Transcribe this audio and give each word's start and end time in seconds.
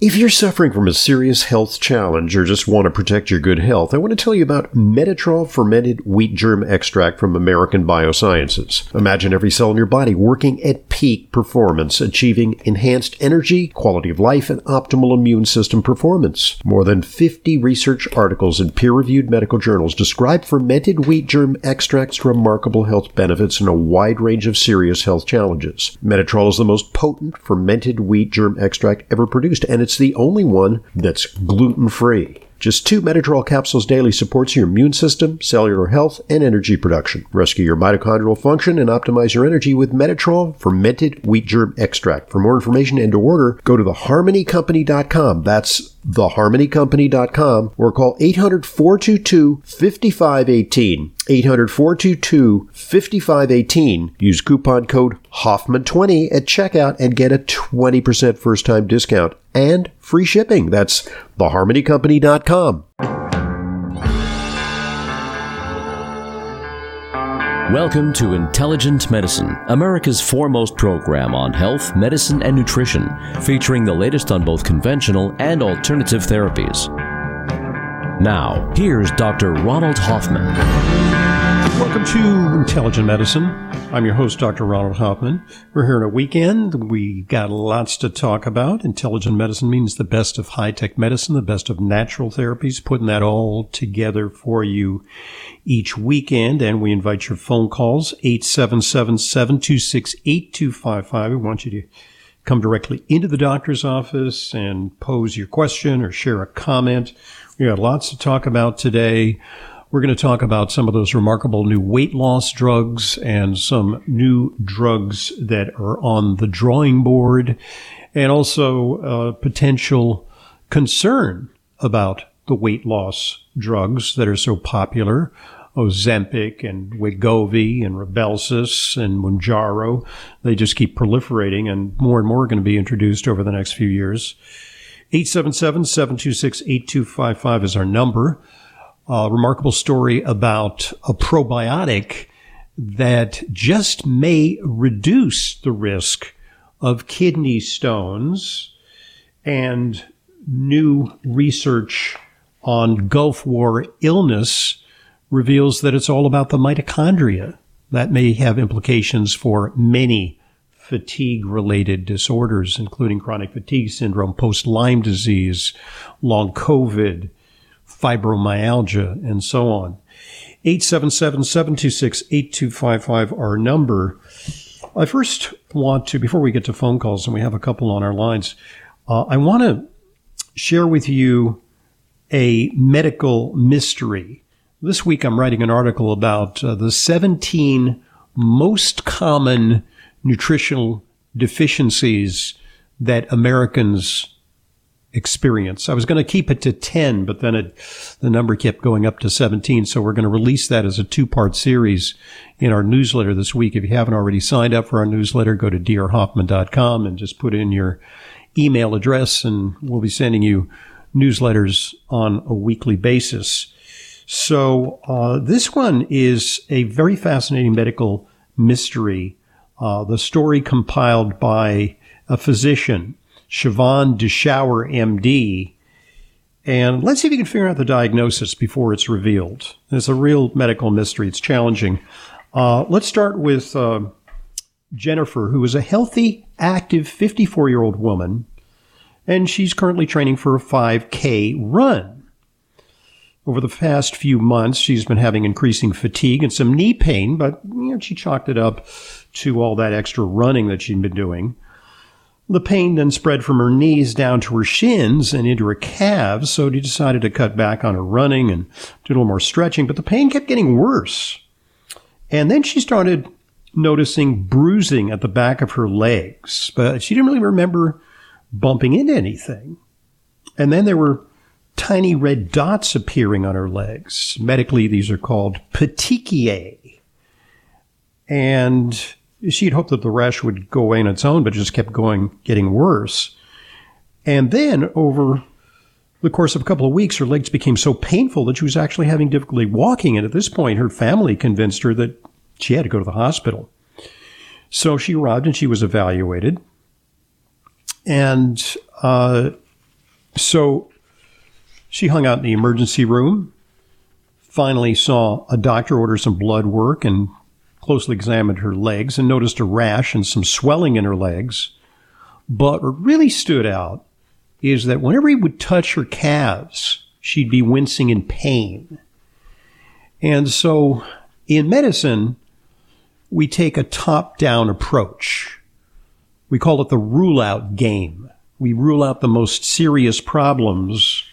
If 0.00 0.16
you're 0.16 0.30
suffering 0.30 0.72
from 0.72 0.88
a 0.88 0.94
serious 0.94 1.42
health 1.42 1.78
challenge 1.78 2.34
or 2.34 2.44
just 2.44 2.66
want 2.66 2.86
to 2.86 2.90
protect 2.90 3.30
your 3.30 3.38
good 3.38 3.58
health, 3.58 3.92
I 3.92 3.98
want 3.98 4.12
to 4.12 4.16
tell 4.16 4.34
you 4.34 4.42
about 4.42 4.72
Metatrol 4.72 5.46
fermented 5.46 6.06
wheat 6.06 6.34
germ 6.34 6.64
extract 6.64 7.20
from 7.20 7.36
American 7.36 7.86
Biosciences. 7.86 8.94
Imagine 8.94 9.34
every 9.34 9.50
cell 9.50 9.70
in 9.70 9.76
your 9.76 9.84
body 9.84 10.14
working 10.14 10.62
at 10.62 10.88
peak 11.00 11.32
performance, 11.32 11.98
achieving 11.98 12.60
enhanced 12.66 13.16
energy, 13.20 13.68
quality 13.68 14.10
of 14.10 14.20
life, 14.20 14.50
and 14.50 14.62
optimal 14.64 15.16
immune 15.16 15.46
system 15.46 15.82
performance. 15.82 16.58
More 16.62 16.84
than 16.84 17.00
50 17.00 17.56
research 17.56 18.06
articles 18.14 18.60
in 18.60 18.72
peer-reviewed 18.72 19.30
medical 19.30 19.58
journals 19.58 19.94
describe 19.94 20.44
fermented 20.44 21.06
wheat 21.06 21.26
germ 21.26 21.56
extract's 21.64 22.22
remarkable 22.22 22.84
health 22.84 23.14
benefits 23.14 23.62
in 23.62 23.66
a 23.66 23.72
wide 23.72 24.20
range 24.20 24.46
of 24.46 24.58
serious 24.58 25.04
health 25.04 25.24
challenges. 25.24 25.96
Metatrol 26.04 26.50
is 26.50 26.58
the 26.58 26.66
most 26.66 26.92
potent 26.92 27.38
fermented 27.38 28.00
wheat 28.00 28.30
germ 28.30 28.58
extract 28.58 29.10
ever 29.10 29.26
produced, 29.26 29.64
and 29.70 29.80
it's 29.80 29.96
the 29.96 30.14
only 30.16 30.44
one 30.44 30.82
that's 30.94 31.24
gluten 31.24 31.88
free. 31.88 32.42
Just 32.60 32.86
two 32.86 33.00
Metatrol 33.00 33.44
capsules 33.44 33.86
daily 33.86 34.12
supports 34.12 34.54
your 34.54 34.66
immune 34.66 34.92
system, 34.92 35.40
cellular 35.40 35.86
health, 35.86 36.20
and 36.28 36.44
energy 36.44 36.76
production. 36.76 37.24
Rescue 37.32 37.64
your 37.64 37.74
mitochondrial 37.74 38.36
function 38.36 38.78
and 38.78 38.90
optimize 38.90 39.32
your 39.32 39.46
energy 39.46 39.72
with 39.72 39.94
Metatrol 39.94 40.54
fermented 40.56 41.26
wheat 41.26 41.46
germ 41.46 41.74
extract. 41.78 42.28
For 42.28 42.38
more 42.38 42.56
information 42.56 42.98
and 42.98 43.12
to 43.12 43.18
order, 43.18 43.58
go 43.64 43.78
to 43.78 43.82
theharmonycompany.com. 43.82 45.42
That's 45.42 45.94
theharmonycompany.com 46.06 47.72
or 47.78 47.92
call 47.92 48.16
800 48.20 48.66
422 48.66 49.62
5518. 49.64 51.14
800 51.30 51.70
422 51.70 52.68
5518. 52.72 54.16
Use 54.18 54.40
coupon 54.40 54.86
code 54.86 55.16
Hoffman20 55.42 56.34
at 56.34 56.46
checkout 56.46 56.96
and 56.98 57.14
get 57.14 57.30
a 57.30 57.38
20% 57.38 58.36
first 58.36 58.66
time 58.66 58.88
discount 58.88 59.34
and 59.54 59.90
free 59.98 60.24
shipping. 60.24 60.70
That's 60.70 61.08
theharmonycompany.com. 61.38 62.84
Welcome 67.72 68.12
to 68.14 68.32
Intelligent 68.32 69.12
Medicine, 69.12 69.56
America's 69.68 70.20
foremost 70.20 70.76
program 70.76 71.36
on 71.36 71.52
health, 71.52 71.94
medicine, 71.94 72.42
and 72.42 72.56
nutrition, 72.56 73.08
featuring 73.42 73.84
the 73.84 73.94
latest 73.94 74.32
on 74.32 74.44
both 74.44 74.64
conventional 74.64 75.36
and 75.38 75.62
alternative 75.62 76.22
therapies. 76.22 77.19
Now, 78.20 78.70
here's 78.76 79.10
Dr. 79.12 79.54
Ronald 79.54 79.96
Hoffman. 79.96 80.44
Welcome 81.80 82.04
to 82.04 82.54
Intelligent 82.54 83.06
Medicine. 83.06 83.46
I'm 83.94 84.04
your 84.04 84.12
host, 84.12 84.38
Dr. 84.38 84.66
Ronald 84.66 84.98
Hoffman. 84.98 85.42
We're 85.72 85.86
here 85.86 85.96
on 85.96 86.02
a 86.02 86.08
weekend. 86.08 86.90
We 86.90 87.22
got 87.22 87.50
lots 87.50 87.96
to 87.96 88.10
talk 88.10 88.44
about. 88.44 88.84
Intelligent 88.84 89.38
medicine 89.38 89.70
means 89.70 89.94
the 89.94 90.04
best 90.04 90.36
of 90.36 90.48
high 90.48 90.70
tech 90.70 90.98
medicine, 90.98 91.34
the 91.34 91.40
best 91.40 91.70
of 91.70 91.80
natural 91.80 92.30
therapies, 92.30 92.84
putting 92.84 93.06
that 93.06 93.22
all 93.22 93.64
together 93.68 94.28
for 94.28 94.62
you 94.62 95.02
each 95.64 95.96
weekend. 95.96 96.60
And 96.60 96.82
we 96.82 96.92
invite 96.92 97.30
your 97.30 97.38
phone 97.38 97.70
calls, 97.70 98.12
877 98.22 99.16
726 99.16 100.14
8255. 100.26 101.30
We 101.30 101.36
want 101.38 101.64
you 101.64 101.70
to 101.70 101.88
come 102.44 102.60
directly 102.60 103.02
into 103.08 103.28
the 103.28 103.36
doctor's 103.36 103.84
office 103.84 104.54
and 104.54 104.98
pose 105.00 105.36
your 105.36 105.46
question 105.46 106.02
or 106.02 106.10
share 106.10 106.42
a 106.42 106.46
comment. 106.46 107.12
We 107.60 107.66
got 107.66 107.78
lots 107.78 108.08
to 108.08 108.16
talk 108.16 108.46
about 108.46 108.78
today. 108.78 109.38
We're 109.90 110.00
going 110.00 110.16
to 110.16 110.20
talk 110.20 110.40
about 110.40 110.72
some 110.72 110.88
of 110.88 110.94
those 110.94 111.12
remarkable 111.12 111.66
new 111.66 111.78
weight 111.78 112.14
loss 112.14 112.50
drugs 112.52 113.18
and 113.18 113.58
some 113.58 114.02
new 114.06 114.56
drugs 114.64 115.30
that 115.38 115.74
are 115.78 116.00
on 116.00 116.36
the 116.36 116.46
drawing 116.46 117.02
board 117.02 117.58
and 118.14 118.32
also 118.32 119.34
potential 119.42 120.26
concern 120.70 121.50
about 121.80 122.24
the 122.48 122.54
weight 122.54 122.86
loss 122.86 123.44
drugs 123.58 124.14
that 124.14 124.26
are 124.26 124.36
so 124.36 124.56
popular. 124.56 125.30
Ozempic 125.76 126.66
and 126.66 126.94
Wegovy 126.94 127.84
and 127.84 127.96
Rybelsus 127.96 128.96
and 128.96 129.22
Mounjaro. 129.22 130.06
They 130.44 130.54
just 130.54 130.76
keep 130.76 130.96
proliferating 130.96 131.70
and 131.70 131.94
more 131.98 132.20
and 132.20 132.26
more 132.26 132.44
are 132.44 132.46
going 132.46 132.58
to 132.58 132.64
be 132.64 132.78
introduced 132.78 133.28
over 133.28 133.44
the 133.44 133.52
next 133.52 133.72
few 133.72 133.86
years. 133.86 134.34
877-726-8255 135.12 137.64
is 137.64 137.76
our 137.76 137.84
number. 137.84 138.40
A 139.08 139.28
remarkable 139.30 139.72
story 139.72 140.22
about 140.22 140.92
a 141.08 141.12
probiotic 141.12 142.26
that 142.78 143.42
just 143.52 144.06
may 144.06 144.58
reduce 144.62 145.56
the 145.56 145.72
risk 145.72 146.32
of 146.80 147.08
kidney 147.08 147.60
stones 147.60 148.72
and 149.44 150.04
new 150.46 151.18
research 151.24 152.16
on 152.62 153.08
Gulf 153.08 153.44
War 153.44 153.86
illness 154.00 154.76
reveals 155.30 155.80
that 155.80 155.94
it's 155.94 156.08
all 156.08 156.26
about 156.26 156.50
the 156.50 156.58
mitochondria. 156.58 157.58
That 157.90 158.12
may 158.12 158.32
have 158.34 158.58
implications 158.58 159.34
for 159.34 159.72
many 159.74 160.39
fatigue 160.90 161.46
related 161.46 162.04
disorders, 162.04 162.76
including 162.76 163.20
chronic 163.20 163.52
fatigue 163.52 163.90
syndrome, 163.90 164.34
post 164.34 164.66
Lyme 164.66 165.02
disease, 165.02 165.72
long 166.20 166.52
COVID, 166.52 167.30
fibromyalgia, 167.88 169.12
and 169.24 169.44
so 169.44 169.68
on. 169.68 169.96
877-726-8255 170.64 173.38
our 173.38 173.56
number. 173.56 174.18
I 174.96 175.04
first 175.04 175.54
want 175.72 176.08
to, 176.08 176.18
before 176.18 176.40
we 176.40 176.50
get 176.50 176.64
to 176.64 176.72
phone 176.72 176.98
calls, 176.98 177.24
and 177.24 177.34
we 177.34 177.40
have 177.40 177.54
a 177.54 177.60
couple 177.60 177.92
on 177.92 178.02
our 178.02 178.12
lines, 178.12 178.56
uh, 179.06 179.22
I 179.22 179.36
want 179.36 179.62
to 179.62 179.86
share 180.56 180.88
with 180.88 181.08
you 181.08 181.62
a 182.32 182.72
medical 182.74 183.54
mystery. 183.54 184.42
This 184.82 185.06
week 185.06 185.22
I'm 185.22 185.38
writing 185.38 185.62
an 185.62 185.70
article 185.70 186.10
about 186.10 186.64
uh, 186.64 186.74
the 186.74 186.90
17 186.90 188.04
most 188.34 189.04
common 189.04 189.84
nutritional 190.22 191.04
deficiencies 191.36 192.54
that 192.98 193.30
Americans 193.32 194.36
experience. 195.12 195.88
I 195.88 195.94
was 195.94 196.04
going 196.04 196.24
to 196.24 196.30
keep 196.30 196.50
it 196.50 196.60
to 196.62 196.72
10, 196.72 197.24
but 197.24 197.40
then 197.40 197.54
it, 197.54 197.76
the 198.20 198.30
number 198.30 198.54
kept 198.54 198.82
going 198.82 199.06
up 199.06 199.18
to 199.20 199.30
17. 199.30 199.86
So 199.86 200.00
we're 200.00 200.12
going 200.12 200.24
to 200.24 200.28
release 200.28 200.68
that 200.68 200.84
as 200.84 200.98
a 200.98 201.04
two 201.04 201.26
part 201.26 201.56
series 201.56 202.14
in 202.58 202.72
our 202.72 202.82
newsletter 202.82 203.34
this 203.34 203.54
week. 203.54 203.74
If 203.74 203.82
you 203.84 203.96
haven't 203.96 204.14
already 204.14 204.40
signed 204.40 204.74
up 204.74 204.86
for 204.86 204.98
our 205.00 205.06
newsletter, 205.06 205.54
go 205.54 205.70
to 205.70 205.80
drhoffman.com 205.80 207.06
and 207.06 207.18
just 207.18 207.38
put 207.38 207.54
in 207.54 207.72
your 207.72 207.98
email 208.56 208.94
address 208.94 209.44
and 209.44 209.74
we'll 209.82 210.00
be 210.00 210.08
sending 210.08 210.42
you 210.42 210.68
newsletters 211.14 211.94
on 212.08 212.42
a 212.46 212.54
weekly 212.54 212.96
basis. 212.96 213.72
So, 214.26 215.00
uh, 215.08 215.40
this 215.40 215.74
one 215.74 216.06
is 216.08 216.60
a 216.70 216.84
very 216.84 217.16
fascinating 217.16 217.74
medical 217.74 218.28
mystery 218.56 219.36
uh, 219.80 220.04
the 220.04 220.18
story 220.18 220.60
compiled 220.60 221.40
by 221.40 221.96
a 222.28 222.36
physician, 222.36 223.14
Siobhan 223.50 224.18
DeShower, 224.18 224.92
MD. 224.92 225.74
And 226.64 227.02
let's 227.02 227.22
see 227.22 227.28
if 227.28 227.32
you 227.32 227.38
can 227.38 227.46
figure 227.46 227.66
out 227.66 227.78
the 227.78 227.84
diagnosis 227.84 228.54
before 228.54 228.92
it's 228.92 229.08
revealed. 229.08 229.74
It's 229.90 230.08
a 230.08 230.14
real 230.14 230.54
medical 230.54 230.90
mystery. 230.90 231.26
It's 231.26 231.40
challenging. 231.40 231.98
Uh, 232.52 232.84
let's 232.84 233.06
start 233.06 233.38
with 233.38 233.74
uh, 233.74 234.00
Jennifer, 234.94 235.48
who 235.48 235.64
is 235.64 235.74
a 235.74 235.80
healthy, 235.80 236.46
active 236.58 237.08
54 237.08 237.68
year 237.70 237.82
old 237.82 237.96
woman, 237.96 238.44
and 239.26 239.48
she's 239.48 239.72
currently 239.72 240.06
training 240.06 240.36
for 240.36 240.54
a 240.54 240.60
5K 240.60 241.56
run. 241.58 242.19
Over 243.50 243.60
the 243.60 243.68
past 243.68 244.14
few 244.14 244.38
months, 244.38 244.78
she's 244.78 245.04
been 245.04 245.16
having 245.18 245.44
increasing 245.44 245.92
fatigue 245.92 246.44
and 246.44 246.52
some 246.52 246.72
knee 246.72 246.94
pain, 246.94 247.36
but 247.36 247.60
you 247.64 247.90
know, 247.90 247.98
she 247.98 248.14
chalked 248.14 248.48
it 248.48 248.56
up 248.56 248.86
to 249.32 249.60
all 249.60 249.74
that 249.74 249.92
extra 249.92 250.24
running 250.24 250.68
that 250.68 250.80
she'd 250.80 251.02
been 251.02 251.16
doing. 251.16 251.56
The 252.48 252.60
pain 252.60 252.94
then 252.94 253.10
spread 253.10 253.44
from 253.44 253.58
her 253.58 253.68
knees 253.68 254.14
down 254.14 254.40
to 254.42 254.56
her 254.58 254.62
shins 254.62 255.34
and 255.34 255.48
into 255.48 255.66
her 255.66 255.74
calves, 255.74 256.48
so 256.48 256.70
she 256.70 256.80
decided 256.80 257.22
to 257.22 257.28
cut 257.30 257.56
back 257.56 257.82
on 257.82 257.96
her 257.96 258.04
running 258.04 258.52
and 258.52 258.66
do 259.04 259.08
a 259.08 259.14
little 259.14 259.24
more 259.24 259.40
stretching, 259.40 259.84
but 259.88 259.96
the 259.96 260.02
pain 260.04 260.30
kept 260.30 260.46
getting 260.46 260.76
worse. 260.76 261.40
And 262.30 262.52
then 262.52 262.62
she 262.62 262.78
started 262.78 263.26
noticing 263.74 264.44
bruising 264.44 265.10
at 265.10 265.22
the 265.22 265.28
back 265.28 265.60
of 265.60 265.72
her 265.72 265.88
legs, 265.88 266.70
but 266.76 267.02
she 267.02 267.16
didn't 267.16 267.26
really 267.26 267.40
remember 267.40 268.00
bumping 268.52 268.92
into 268.92 269.12
anything. 269.12 269.76
And 270.56 270.72
then 270.72 270.84
there 270.84 270.96
were 270.96 271.26
tiny 271.80 272.14
red 272.14 272.52
dots 272.52 272.94
appearing 272.94 273.46
on 273.46 273.54
her 273.54 273.66
legs. 273.66 274.36
Medically, 274.38 274.86
these 274.86 275.10
are 275.10 275.16
called 275.16 275.58
petechiae. 275.72 277.00
And 278.28 279.14
she 279.48 279.64
had 279.64 279.72
hoped 279.72 279.88
that 279.88 280.02
the 280.02 280.10
rash 280.10 280.42
would 280.42 280.68
go 280.68 280.82
away 280.82 281.00
on 281.00 281.06
its 281.06 281.24
own, 281.24 281.42
but 281.42 281.54
it 281.54 281.58
just 281.58 281.72
kept 281.72 281.90
going, 281.90 282.38
getting 282.44 282.72
worse. 282.72 283.34
And 284.26 284.50
then 284.50 284.90
over 284.94 285.42
the 286.20 286.28
course 286.28 286.54
of 286.54 286.60
a 286.60 286.66
couple 286.66 286.86
of 286.86 286.92
weeks, 286.92 287.16
her 287.16 287.24
legs 287.24 287.48
became 287.48 287.78
so 287.78 287.94
painful 287.94 288.44
that 288.44 288.58
she 288.58 288.64
was 288.64 288.76
actually 288.76 289.06
having 289.06 289.30
difficulty 289.30 289.64
walking. 289.64 290.18
And 290.18 290.26
at 290.26 290.32
this 290.32 290.50
point, 290.50 290.78
her 290.78 290.90
family 290.90 291.34
convinced 291.34 291.82
her 291.82 291.94
that 291.94 292.22
she 292.58 292.74
had 292.74 292.82
to 292.82 292.90
go 292.90 292.98
to 292.98 293.04
the 293.06 293.12
hospital. 293.12 293.70
So 294.68 294.98
she 294.98 295.14
arrived 295.14 295.46
and 295.46 295.56
she 295.56 295.66
was 295.66 295.82
evaluated. 295.82 296.60
And 298.04 298.62
uh, 299.02 299.52
so 300.36 300.90
she 301.90 302.06
hung 302.06 302.24
out 302.24 302.38
in 302.38 302.44
the 302.44 302.52
emergency 302.52 303.04
room, 303.04 303.52
finally 304.38 304.94
saw 304.94 305.44
a 305.50 305.56
doctor 305.56 305.98
order 305.98 306.16
some 306.16 306.38
blood 306.38 306.64
work 306.64 307.04
and 307.04 307.28
closely 307.80 308.14
examined 308.14 308.60
her 308.60 308.74
legs 308.74 309.18
and 309.18 309.26
noticed 309.26 309.58
a 309.58 309.64
rash 309.64 310.14
and 310.14 310.24
some 310.26 310.44
swelling 310.44 310.96
in 310.96 311.04
her 311.04 311.16
legs. 311.16 311.72
But 312.48 312.82
what 312.82 313.02
really 313.02 313.28
stood 313.28 313.66
out 313.66 314.04
is 314.62 314.84
that 314.84 315.00
whenever 315.00 315.28
he 315.28 315.34
would 315.34 315.58
touch 315.58 315.94
her 315.94 316.04
calves, 316.04 317.04
she'd 317.20 317.50
be 317.50 317.62
wincing 317.62 318.10
in 318.10 318.22
pain. 318.22 318.98
And 320.22 320.48
so 320.48 321.02
in 321.48 321.68
medicine, 321.68 322.36
we 323.30 323.48
take 323.48 323.76
a 323.76 323.82
top 323.82 324.38
down 324.38 324.70
approach. 324.70 325.60
We 326.48 326.58
call 326.58 326.80
it 326.82 326.88
the 326.88 326.98
rule 326.98 327.40
out 327.40 327.74
game. 327.74 328.30
We 328.58 328.72
rule 328.74 329.02
out 329.02 329.20
the 329.20 329.28
most 329.28 329.64
serious 329.64 330.20
problems 330.20 331.24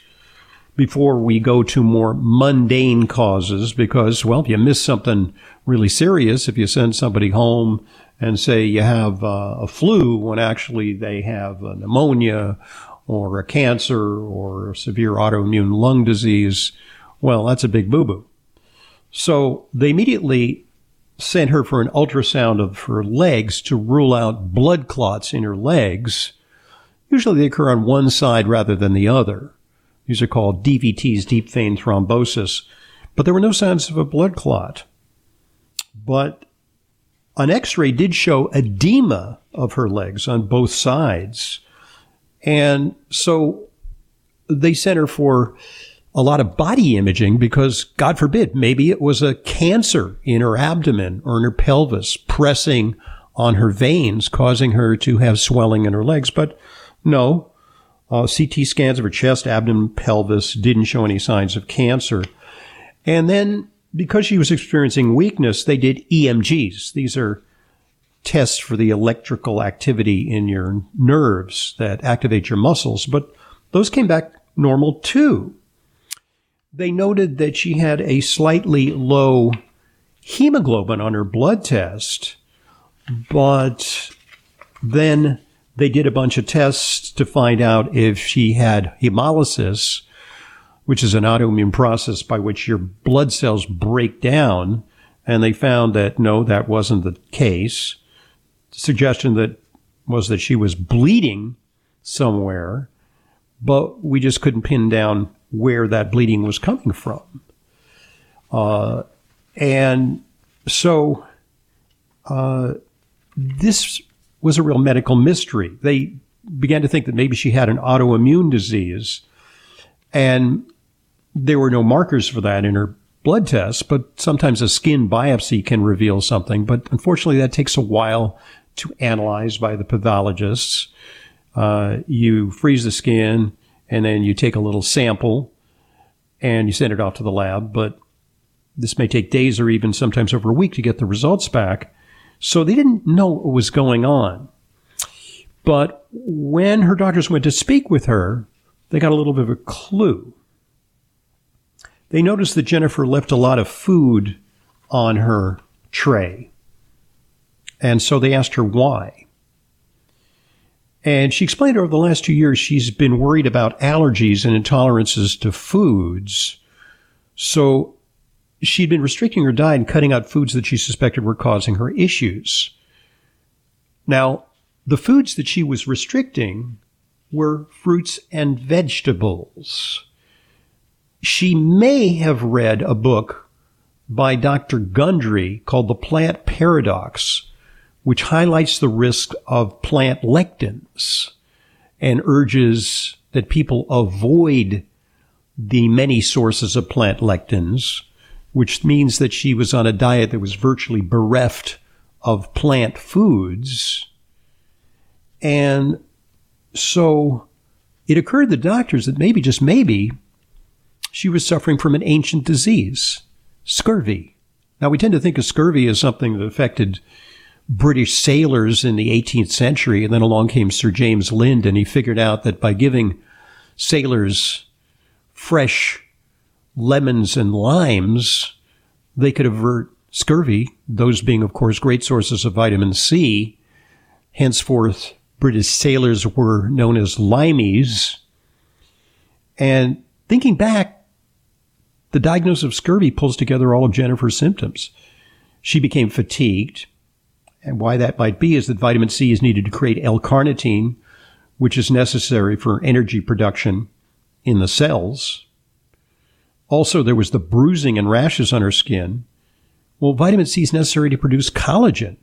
before 0.77 1.17
we 1.17 1.39
go 1.39 1.63
to 1.63 1.83
more 1.83 2.13
mundane 2.13 3.07
causes 3.07 3.73
because, 3.73 4.23
well, 4.23 4.41
if 4.41 4.47
you 4.47 4.57
miss 4.57 4.79
something 4.79 5.33
really 5.65 5.89
serious, 5.89 6.47
if 6.47 6.57
you 6.57 6.67
send 6.67 6.95
somebody 6.95 7.31
home 7.31 7.85
and 8.21 8.39
say 8.39 8.63
you 8.63 8.83
have 8.83 9.23
uh, 9.23 9.57
a 9.59 9.67
flu 9.67 10.15
when 10.15 10.37
actually 10.37 10.93
they 10.93 11.21
have 11.23 11.63
a 11.63 11.75
pneumonia 11.75 12.57
or 13.07 13.39
a 13.39 13.43
cancer 13.43 14.19
or 14.19 14.71
a 14.71 14.75
severe 14.75 15.13
autoimmune 15.13 15.73
lung 15.73 16.03
disease, 16.03 16.71
well, 17.21 17.45
that's 17.45 17.63
a 17.63 17.69
big 17.69 17.89
boo 17.89 18.05
boo. 18.05 18.27
So 19.09 19.67
they 19.73 19.89
immediately 19.89 20.65
sent 21.17 21.49
her 21.49 21.63
for 21.63 21.81
an 21.81 21.89
ultrasound 21.89 22.61
of 22.61 22.77
her 22.83 23.03
legs 23.03 23.61
to 23.63 23.75
rule 23.75 24.13
out 24.13 24.53
blood 24.53 24.87
clots 24.87 25.33
in 25.33 25.41
her 25.41 25.55
legs. 25.55 26.33
Usually 27.09 27.39
they 27.39 27.47
occur 27.47 27.71
on 27.71 27.83
one 27.83 28.11
side 28.11 28.47
rather 28.47 28.75
than 28.75 28.93
the 28.93 29.07
other. 29.07 29.53
These 30.07 30.21
are 30.21 30.27
called 30.27 30.65
DVTs, 30.65 31.25
deep 31.25 31.49
vein 31.49 31.77
thrombosis. 31.77 32.63
But 33.15 33.25
there 33.25 33.33
were 33.33 33.39
no 33.39 33.51
signs 33.51 33.89
of 33.89 33.97
a 33.97 34.05
blood 34.05 34.35
clot. 34.35 34.83
But 35.93 36.45
an 37.35 37.51
x 37.51 37.77
ray 37.77 37.91
did 37.91 38.15
show 38.15 38.47
edema 38.47 39.39
of 39.53 39.73
her 39.73 39.89
legs 39.89 40.27
on 40.27 40.47
both 40.47 40.71
sides. 40.71 41.59
And 42.43 42.95
so 43.09 43.67
they 44.49 44.73
sent 44.73 44.97
her 44.97 45.07
for 45.07 45.55
a 46.15 46.23
lot 46.23 46.39
of 46.39 46.57
body 46.57 46.97
imaging 46.97 47.37
because, 47.37 47.83
God 47.83 48.17
forbid, 48.17 48.55
maybe 48.55 48.89
it 48.89 49.01
was 49.01 49.21
a 49.21 49.35
cancer 49.35 50.17
in 50.23 50.41
her 50.41 50.57
abdomen 50.57 51.21
or 51.25 51.37
in 51.37 51.43
her 51.43 51.51
pelvis 51.51 52.17
pressing 52.17 52.95
on 53.35 53.55
her 53.55 53.69
veins, 53.69 54.29
causing 54.29 54.71
her 54.71 54.97
to 54.97 55.19
have 55.19 55.39
swelling 55.39 55.85
in 55.85 55.93
her 55.93 56.03
legs. 56.03 56.31
But 56.31 56.57
no, 57.03 57.51
uh, 58.09 58.27
CT 58.27 58.65
scans 58.65 58.99
of 58.99 59.03
her 59.03 59.09
chest, 59.09 59.47
abdomen, 59.47 59.89
pelvis 59.89 60.53
didn't 60.53 60.85
show 60.85 61.05
any 61.05 61.19
signs 61.19 61.55
of 61.55 61.67
cancer. 61.67 62.23
And 63.05 63.29
then 63.29 63.69
because 63.95 64.25
she 64.25 64.37
was 64.37 64.51
experiencing 64.51 65.15
weakness, 65.15 65.63
they 65.63 65.77
did 65.77 66.07
EMGs. 66.09 66.93
These 66.93 67.17
are 67.17 67.41
tests 68.23 68.57
for 68.57 68.75
the 68.75 68.89
electrical 68.89 69.63
activity 69.63 70.29
in 70.29 70.47
your 70.47 70.81
nerves 70.97 71.75
that 71.79 72.03
activate 72.03 72.49
your 72.49 72.57
muscles, 72.57 73.05
but 73.05 73.33
those 73.71 73.89
came 73.89 74.07
back 74.07 74.33
normal 74.55 74.95
too 74.95 75.55
they 76.77 76.91
noted 76.91 77.37
that 77.39 77.57
she 77.57 77.77
had 77.77 78.01
a 78.01 78.21
slightly 78.21 78.91
low 78.91 79.51
hemoglobin 80.21 81.01
on 81.01 81.13
her 81.13 81.23
blood 81.23 81.63
test, 81.63 82.35
but 83.29 84.11
then 84.83 85.41
they 85.77 85.89
did 85.89 86.07
a 86.07 86.11
bunch 86.11 86.37
of 86.37 86.45
tests 86.47 87.11
to 87.11 87.25
find 87.25 87.61
out 87.61 87.95
if 87.95 88.17
she 88.17 88.53
had 88.53 88.93
hemolysis, 88.99 90.01
which 90.85 91.03
is 91.03 91.13
an 91.13 91.23
autoimmune 91.23 91.71
process 91.71 92.23
by 92.23 92.39
which 92.39 92.67
your 92.67 92.79
blood 92.79 93.31
cells 93.31 93.65
break 93.65 94.19
down. 94.19 94.83
And 95.25 95.43
they 95.43 95.53
found 95.53 95.93
that 95.93 96.17
no, 96.17 96.43
that 96.43 96.67
wasn't 96.67 97.03
the 97.03 97.17
case. 97.31 97.95
The 98.71 98.79
suggestion 98.79 99.35
that 99.35 99.61
was 100.07 100.29
that 100.29 100.39
she 100.39 100.55
was 100.55 100.73
bleeding 100.73 101.55
somewhere, 102.01 102.89
but 103.61 104.03
we 104.03 104.19
just 104.19 104.41
couldn't 104.41 104.63
pin 104.63 104.89
down 104.89 105.29
where 105.51 105.87
that 105.87 106.11
bleeding 106.11 106.43
was 106.43 106.57
coming 106.57 106.91
from. 106.91 107.21
Uh, 108.51 109.03
and 109.55 110.23
so 110.67 111.25
uh, 112.25 112.75
this 113.35 114.01
was 114.41 114.57
a 114.57 114.63
real 114.63 114.77
medical 114.77 115.15
mystery. 115.15 115.77
They 115.81 116.15
began 116.59 116.81
to 116.81 116.87
think 116.87 117.05
that 117.05 117.15
maybe 117.15 117.35
she 117.35 117.51
had 117.51 117.69
an 117.69 117.77
autoimmune 117.77 118.51
disease, 118.51 119.21
and 120.13 120.65
there 121.35 121.59
were 121.59 121.71
no 121.71 121.83
markers 121.83 122.27
for 122.27 122.41
that 122.41 122.65
in 122.65 122.75
her 122.75 122.95
blood 123.23 123.47
tests, 123.47 123.83
but 123.83 124.19
sometimes 124.19 124.61
a 124.61 124.69
skin 124.69 125.09
biopsy 125.09 125.65
can 125.65 125.83
reveal 125.83 126.21
something. 126.21 126.65
But 126.65 126.87
unfortunately, 126.91 127.39
that 127.39 127.51
takes 127.51 127.75
a 127.75 127.81
while 127.81 128.39
to 128.77 128.93
analyze 128.99 129.57
by 129.57 129.75
the 129.75 129.83
pathologists. 129.83 130.87
Uh, 131.55 131.97
you 132.07 132.51
freeze 132.51 132.83
the 132.83 132.91
skin, 132.91 133.51
and 133.89 134.05
then 134.05 134.23
you 134.23 134.33
take 134.33 134.55
a 134.55 134.59
little 134.59 134.81
sample 134.81 135.51
and 136.41 136.67
you 136.67 136.73
send 136.73 136.93
it 136.93 136.99
off 136.99 137.15
to 137.15 137.23
the 137.23 137.31
lab. 137.31 137.73
But 137.73 137.99
this 138.77 138.97
may 138.97 139.07
take 139.07 139.31
days 139.31 139.59
or 139.59 139.69
even 139.69 139.93
sometimes 139.93 140.33
over 140.33 140.51
a 140.51 140.53
week 140.53 140.73
to 140.73 140.81
get 140.81 140.97
the 140.99 141.05
results 141.05 141.49
back. 141.49 141.93
So 142.39 142.63
they 142.63 142.75
didn't 142.75 143.07
know 143.07 143.27
what 143.27 143.53
was 143.53 143.69
going 143.69 144.05
on. 144.05 144.49
But 145.63 146.05
when 146.11 146.83
her 146.83 146.95
doctors 146.95 147.29
went 147.29 147.43
to 147.43 147.51
speak 147.51 147.89
with 147.89 148.05
her, 148.05 148.47
they 148.89 148.99
got 148.99 149.11
a 149.11 149.15
little 149.15 149.33
bit 149.33 149.43
of 149.43 149.49
a 149.49 149.55
clue. 149.55 150.33
They 152.09 152.21
noticed 152.21 152.55
that 152.55 152.63
Jennifer 152.63 153.05
left 153.05 153.31
a 153.31 153.35
lot 153.35 153.59
of 153.59 153.67
food 153.67 154.37
on 154.89 155.17
her 155.17 155.59
tray. 155.91 156.51
And 157.81 158.01
so 158.01 158.17
they 158.17 158.33
asked 158.33 158.55
her 158.55 158.63
why. 158.63 159.25
And 161.03 161.33
she 161.33 161.43
explained 161.43 161.77
over 161.77 161.87
the 161.87 161.97
last 161.97 162.23
two 162.23 162.33
years 162.33 162.59
she's 162.59 162.89
been 162.89 163.19
worried 163.19 163.45
about 163.45 163.79
allergies 163.79 164.45
and 164.45 164.55
intolerances 164.55 165.39
to 165.41 165.51
foods. 165.51 166.59
So 167.35 167.96
she'd 168.61 168.89
been 168.89 169.01
restricting 169.01 169.43
her 169.43 169.51
diet 169.51 169.79
and 169.79 169.87
cutting 169.87 170.13
out 170.13 170.29
foods 170.29 170.53
that 170.53 170.65
she 170.65 170.77
suspected 170.77 171.23
were 171.23 171.35
causing 171.35 171.75
her 171.75 171.91
issues. 171.91 172.71
Now, 174.05 174.45
the 174.85 174.97
foods 174.97 175.35
that 175.35 175.47
she 175.47 175.63
was 175.63 175.87
restricting 175.87 176.77
were 177.31 177.67
fruits 177.71 178.19
and 178.31 178.59
vegetables. 178.59 180.05
She 181.21 181.55
may 181.55 182.15
have 182.15 182.41
read 182.41 182.81
a 182.81 182.95
book 182.95 183.49
by 184.07 184.35
Dr. 184.35 184.79
Gundry 184.79 185.61
called 185.65 185.89
The 185.89 185.95
Plant 185.95 186.45
Paradox, 186.45 187.51
which 188.03 188.23
highlights 188.23 188.79
the 188.79 188.87
risk 188.87 189.33
of 189.45 189.81
plant 189.81 190.21
lectins 190.21 191.31
and 191.99 192.21
urges 192.23 193.17
that 193.33 193.49
people 193.49 193.85
avoid 193.89 194.85
the 195.57 195.89
many 195.89 196.21
sources 196.21 196.75
of 196.75 196.89
plant 196.89 197.19
lectins, 197.19 198.03
which 198.57 198.83
means 198.83 199.19
that 199.19 199.31
she 199.31 199.53
was 199.53 199.71
on 199.71 199.85
a 199.85 199.93
diet 199.93 200.31
that 200.31 200.39
was 200.39 200.55
virtually 200.55 200.99
bereft 200.99 201.77
of 202.23 202.51
plant 202.55 202.97
foods. 202.97 204.09
And 205.43 206.03
so 206.73 207.47
it 208.07 208.17
occurred 208.17 208.45
to 208.45 208.55
the 208.55 208.57
doctors 208.57 209.05
that 209.05 209.19
maybe, 209.19 209.41
just 209.41 209.61
maybe, 209.61 210.11
she 211.11 211.29
was 211.29 211.45
suffering 211.45 211.77
from 211.77 211.93
an 211.93 212.01
ancient 212.01 212.45
disease, 212.45 213.21
scurvy. 213.63 214.35
Now, 214.81 214.89
we 214.89 214.97
tend 214.97 215.13
to 215.13 215.19
think 215.19 215.37
of 215.37 215.45
scurvy 215.45 215.85
as 215.85 215.99
something 215.99 216.39
that 216.39 216.43
affected 216.43 216.99
British 217.69 218.15
sailors 218.15 218.83
in 218.83 218.95
the 218.95 219.09
18th 219.21 219.51
century. 219.51 220.03
And 220.03 220.11
then 220.11 220.23
along 220.23 220.47
came 220.47 220.71
Sir 220.71 220.89
James 220.89 221.31
Lind, 221.31 221.67
and 221.67 221.77
he 221.77 221.83
figured 221.83 222.17
out 222.17 222.41
that 222.41 222.59
by 222.59 222.73
giving 222.73 223.21
sailors 223.75 224.65
fresh 225.35 226.01
lemons 226.77 227.35
and 227.35 227.53
limes, 227.53 228.53
they 229.17 229.31
could 229.31 229.47
avert 229.47 229.91
scurvy, 230.11 230.69
those 230.87 231.21
being, 231.21 231.43
of 231.43 231.51
course, 231.51 231.79
great 231.79 232.03
sources 232.03 232.45
of 232.45 232.53
vitamin 232.53 232.93
C. 232.93 233.57
Henceforth, 234.31 235.13
British 235.39 235.67
sailors 235.67 236.25
were 236.25 236.69
known 236.69 236.95
as 236.95 237.15
limeys. 237.15 238.17
And 239.57 240.03
thinking 240.29 240.55
back, 240.55 241.05
the 242.11 242.19
diagnosis 242.19 242.63
of 242.63 242.73
scurvy 242.73 243.11
pulls 243.11 243.35
together 243.35 243.73
all 243.73 243.85
of 243.85 243.91
Jennifer's 243.91 244.37
symptoms. 244.37 244.91
She 245.61 245.79
became 245.79 246.09
fatigued. 246.09 246.85
And 247.63 247.79
why 247.79 247.97
that 247.97 248.19
might 248.19 248.39
be 248.39 248.55
is 248.55 248.67
that 248.67 248.77
vitamin 248.77 249.09
C 249.09 249.31
is 249.31 249.41
needed 249.41 249.65
to 249.65 249.71
create 249.71 250.03
L-carnitine, 250.03 250.95
which 251.57 251.77
is 251.77 251.91
necessary 251.91 252.55
for 252.55 252.83
energy 252.83 253.19
production 253.19 253.89
in 254.45 254.59
the 254.59 254.67
cells. 254.67 255.46
Also, 256.69 257.01
there 257.01 257.15
was 257.15 257.31
the 257.31 257.39
bruising 257.39 257.97
and 257.97 258.09
rashes 258.09 258.51
on 258.51 258.61
her 258.61 258.71
skin. 258.71 259.25
Well, 259.99 260.13
vitamin 260.13 260.45
C 260.45 260.63
is 260.63 260.73
necessary 260.73 261.09
to 261.09 261.17
produce 261.17 261.49
collagen. 261.49 262.17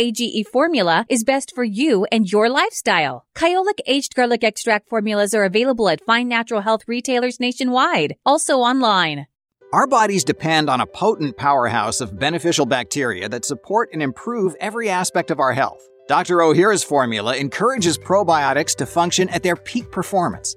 AGE 0.00 0.46
formula 0.50 1.04
is 1.10 1.24
best 1.24 1.54
for 1.54 1.62
you 1.62 2.06
and 2.10 2.32
your 2.32 2.48
lifestyle. 2.48 3.26
Kyolic 3.36 3.80
aged 3.86 4.14
garlic 4.14 4.42
extract 4.42 4.88
formulas 4.88 5.34
are 5.34 5.44
available 5.44 5.90
at 5.90 6.02
fine 6.06 6.26
natural 6.26 6.62
health 6.62 6.84
retailers 6.86 7.38
nationwide, 7.38 8.16
also 8.24 8.60
online. 8.60 9.26
Our 9.74 9.86
bodies 9.86 10.24
depend 10.24 10.70
on 10.70 10.80
a 10.80 10.86
potent 10.86 11.36
powerhouse 11.36 12.00
of 12.00 12.18
beneficial 12.18 12.64
bacteria 12.64 13.28
that 13.28 13.44
support 13.44 13.90
and 13.92 14.02
improve 14.02 14.56
every 14.58 14.88
aspect 14.88 15.30
of 15.30 15.38
our 15.38 15.52
health. 15.52 15.86
Dr. 16.08 16.38
Ohhira's 16.38 16.82
formula 16.82 17.36
encourages 17.36 17.98
probiotics 17.98 18.74
to 18.76 18.86
function 18.86 19.28
at 19.28 19.42
their 19.42 19.54
peak 19.54 19.92
performance. 19.92 20.56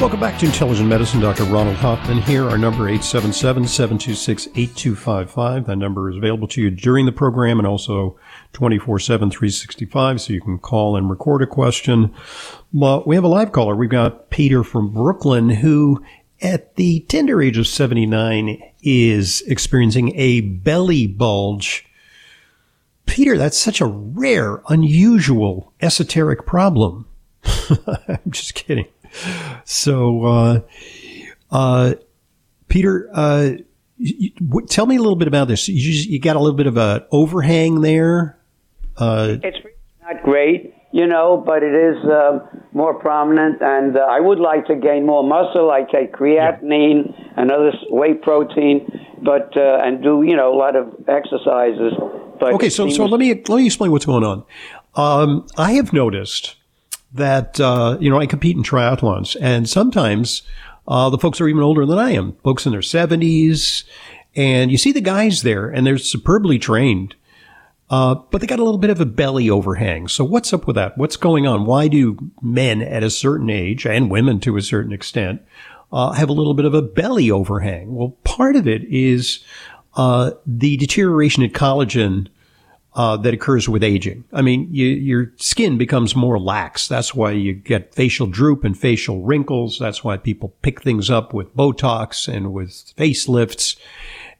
Welcome 0.00 0.18
back 0.18 0.38
to 0.38 0.46
Intelligent 0.46 0.88
Medicine. 0.88 1.20
Dr. 1.20 1.44
Ronald 1.44 1.76
Hoffman 1.76 2.22
here. 2.22 2.48
Our 2.48 2.56
number 2.56 2.84
877-726-8255. 2.84 5.66
That 5.66 5.76
number 5.76 6.08
is 6.08 6.16
available 6.16 6.48
to 6.48 6.62
you 6.62 6.70
during 6.70 7.04
the 7.04 7.12
program 7.12 7.58
and 7.58 7.66
also 7.66 8.18
24-7, 8.54 9.06
365, 9.06 10.22
so 10.22 10.32
you 10.32 10.40
can 10.40 10.58
call 10.58 10.96
and 10.96 11.10
record 11.10 11.42
a 11.42 11.46
question. 11.46 12.14
Well, 12.72 13.04
we 13.06 13.14
have 13.14 13.24
a 13.24 13.28
live 13.28 13.52
caller. 13.52 13.76
We've 13.76 13.90
got 13.90 14.30
Peter 14.30 14.64
from 14.64 14.94
Brooklyn 14.94 15.50
who 15.50 16.02
at 16.40 16.76
the 16.76 17.00
tender 17.00 17.42
age 17.42 17.58
of 17.58 17.66
79 17.66 18.58
is 18.82 19.42
experiencing 19.42 20.16
a 20.16 20.40
belly 20.40 21.08
bulge. 21.08 21.84
Peter, 23.04 23.36
that's 23.36 23.58
such 23.58 23.82
a 23.82 23.86
rare, 23.86 24.62
unusual, 24.70 25.74
esoteric 25.82 26.46
problem. 26.46 27.04
I'm 27.44 28.30
just 28.30 28.54
kidding. 28.54 28.86
So, 29.64 30.24
uh, 30.24 30.60
uh, 31.50 31.94
Peter, 32.68 33.08
uh, 33.12 33.50
you, 33.96 34.30
w- 34.46 34.66
tell 34.66 34.86
me 34.86 34.96
a 34.96 35.00
little 35.00 35.16
bit 35.16 35.28
about 35.28 35.48
this. 35.48 35.68
You, 35.68 35.92
just, 35.92 36.08
you 36.08 36.18
got 36.20 36.36
a 36.36 36.38
little 36.38 36.56
bit 36.56 36.66
of 36.66 36.76
an 36.76 37.02
overhang 37.10 37.80
there. 37.80 38.38
Uh, 38.96 39.36
It's 39.42 39.58
not 40.02 40.22
great, 40.22 40.74
you 40.92 41.06
know, 41.06 41.42
but 41.44 41.62
it 41.62 41.74
is 41.74 41.96
uh, 42.04 42.40
more 42.72 42.94
prominent, 42.94 43.60
and 43.62 43.96
uh, 43.96 44.00
I 44.00 44.20
would 44.20 44.38
like 44.38 44.66
to 44.66 44.74
gain 44.76 45.06
more 45.06 45.22
muscle. 45.22 45.70
I 45.70 45.82
take 45.82 46.12
creatinine 46.12 47.14
and 47.36 47.50
other 47.50 47.72
whey 47.90 48.14
protein, 48.14 48.86
but 49.22 49.56
uh, 49.56 49.80
and 49.84 50.02
do 50.02 50.22
you 50.22 50.36
know 50.36 50.52
a 50.54 50.58
lot 50.58 50.76
of 50.76 50.86
exercises. 51.08 51.92
But 52.38 52.54
okay, 52.54 52.70
so 52.70 52.88
so 52.88 53.04
let 53.06 53.20
me 53.20 53.34
let 53.34 53.56
me 53.56 53.66
explain 53.66 53.90
what's 53.92 54.06
going 54.06 54.24
on. 54.24 54.44
Um, 54.94 55.46
I 55.56 55.72
have 55.72 55.92
noticed 55.92 56.56
that 57.12 57.60
uh, 57.60 57.98
you 58.00 58.10
know 58.10 58.18
I 58.18 58.26
compete 58.26 58.56
in 58.56 58.62
triathlons, 58.62 59.36
and 59.40 59.68
sometimes 59.68 60.42
uh, 60.86 61.10
the 61.10 61.18
folks 61.18 61.40
are 61.40 61.48
even 61.48 61.62
older 61.62 61.86
than 61.86 61.98
I 61.98 62.12
am, 62.12 62.32
folks 62.44 62.66
in 62.66 62.72
their 62.72 62.82
seventies, 62.82 63.84
and 64.36 64.70
you 64.70 64.78
see 64.78 64.92
the 64.92 65.00
guys 65.00 65.42
there, 65.42 65.68
and 65.68 65.86
they're 65.86 65.98
superbly 65.98 66.58
trained, 66.58 67.14
uh, 67.90 68.14
but 68.14 68.40
they 68.40 68.46
got 68.46 68.60
a 68.60 68.64
little 68.64 68.78
bit 68.78 68.90
of 68.90 69.00
a 69.00 69.06
belly 69.06 69.50
overhang. 69.50 70.08
So 70.08 70.24
what's 70.24 70.52
up 70.52 70.66
with 70.66 70.76
that? 70.76 70.96
What's 70.96 71.16
going 71.16 71.46
on? 71.46 71.66
Why 71.66 71.88
do 71.88 72.16
men 72.40 72.82
at 72.82 73.02
a 73.02 73.10
certain 73.10 73.50
age 73.50 73.86
and 73.86 74.10
women 74.10 74.40
to 74.40 74.56
a 74.56 74.62
certain 74.62 74.92
extent 74.92 75.42
uh, 75.92 76.12
have 76.12 76.28
a 76.28 76.34
little 76.34 76.54
bit 76.54 76.66
of 76.66 76.74
a 76.74 76.82
belly 76.82 77.30
overhang? 77.30 77.94
Well, 77.94 78.16
part 78.22 78.54
of 78.54 78.68
it 78.68 78.84
is 78.84 79.44
uh, 79.94 80.32
the 80.46 80.76
deterioration 80.76 81.42
in 81.42 81.50
collagen 81.50 82.28
uh, 82.94 83.16
that 83.18 83.34
occurs 83.34 83.68
with 83.68 83.84
aging. 83.84 84.24
I 84.32 84.42
mean, 84.42 84.68
you, 84.72 84.86
your 84.86 85.32
skin 85.36 85.78
becomes 85.78 86.16
more 86.16 86.38
lax. 86.38 86.88
That's 86.88 87.14
why 87.14 87.32
you 87.32 87.52
get 87.52 87.94
facial 87.94 88.26
droop 88.26 88.64
and 88.64 88.76
facial 88.76 89.22
wrinkles. 89.22 89.78
That's 89.78 90.02
why 90.02 90.16
people 90.16 90.54
pick 90.62 90.82
things 90.82 91.08
up 91.08 91.32
with 91.32 91.54
Botox 91.56 92.26
and 92.26 92.52
with 92.52 92.70
facelifts. 92.96 93.76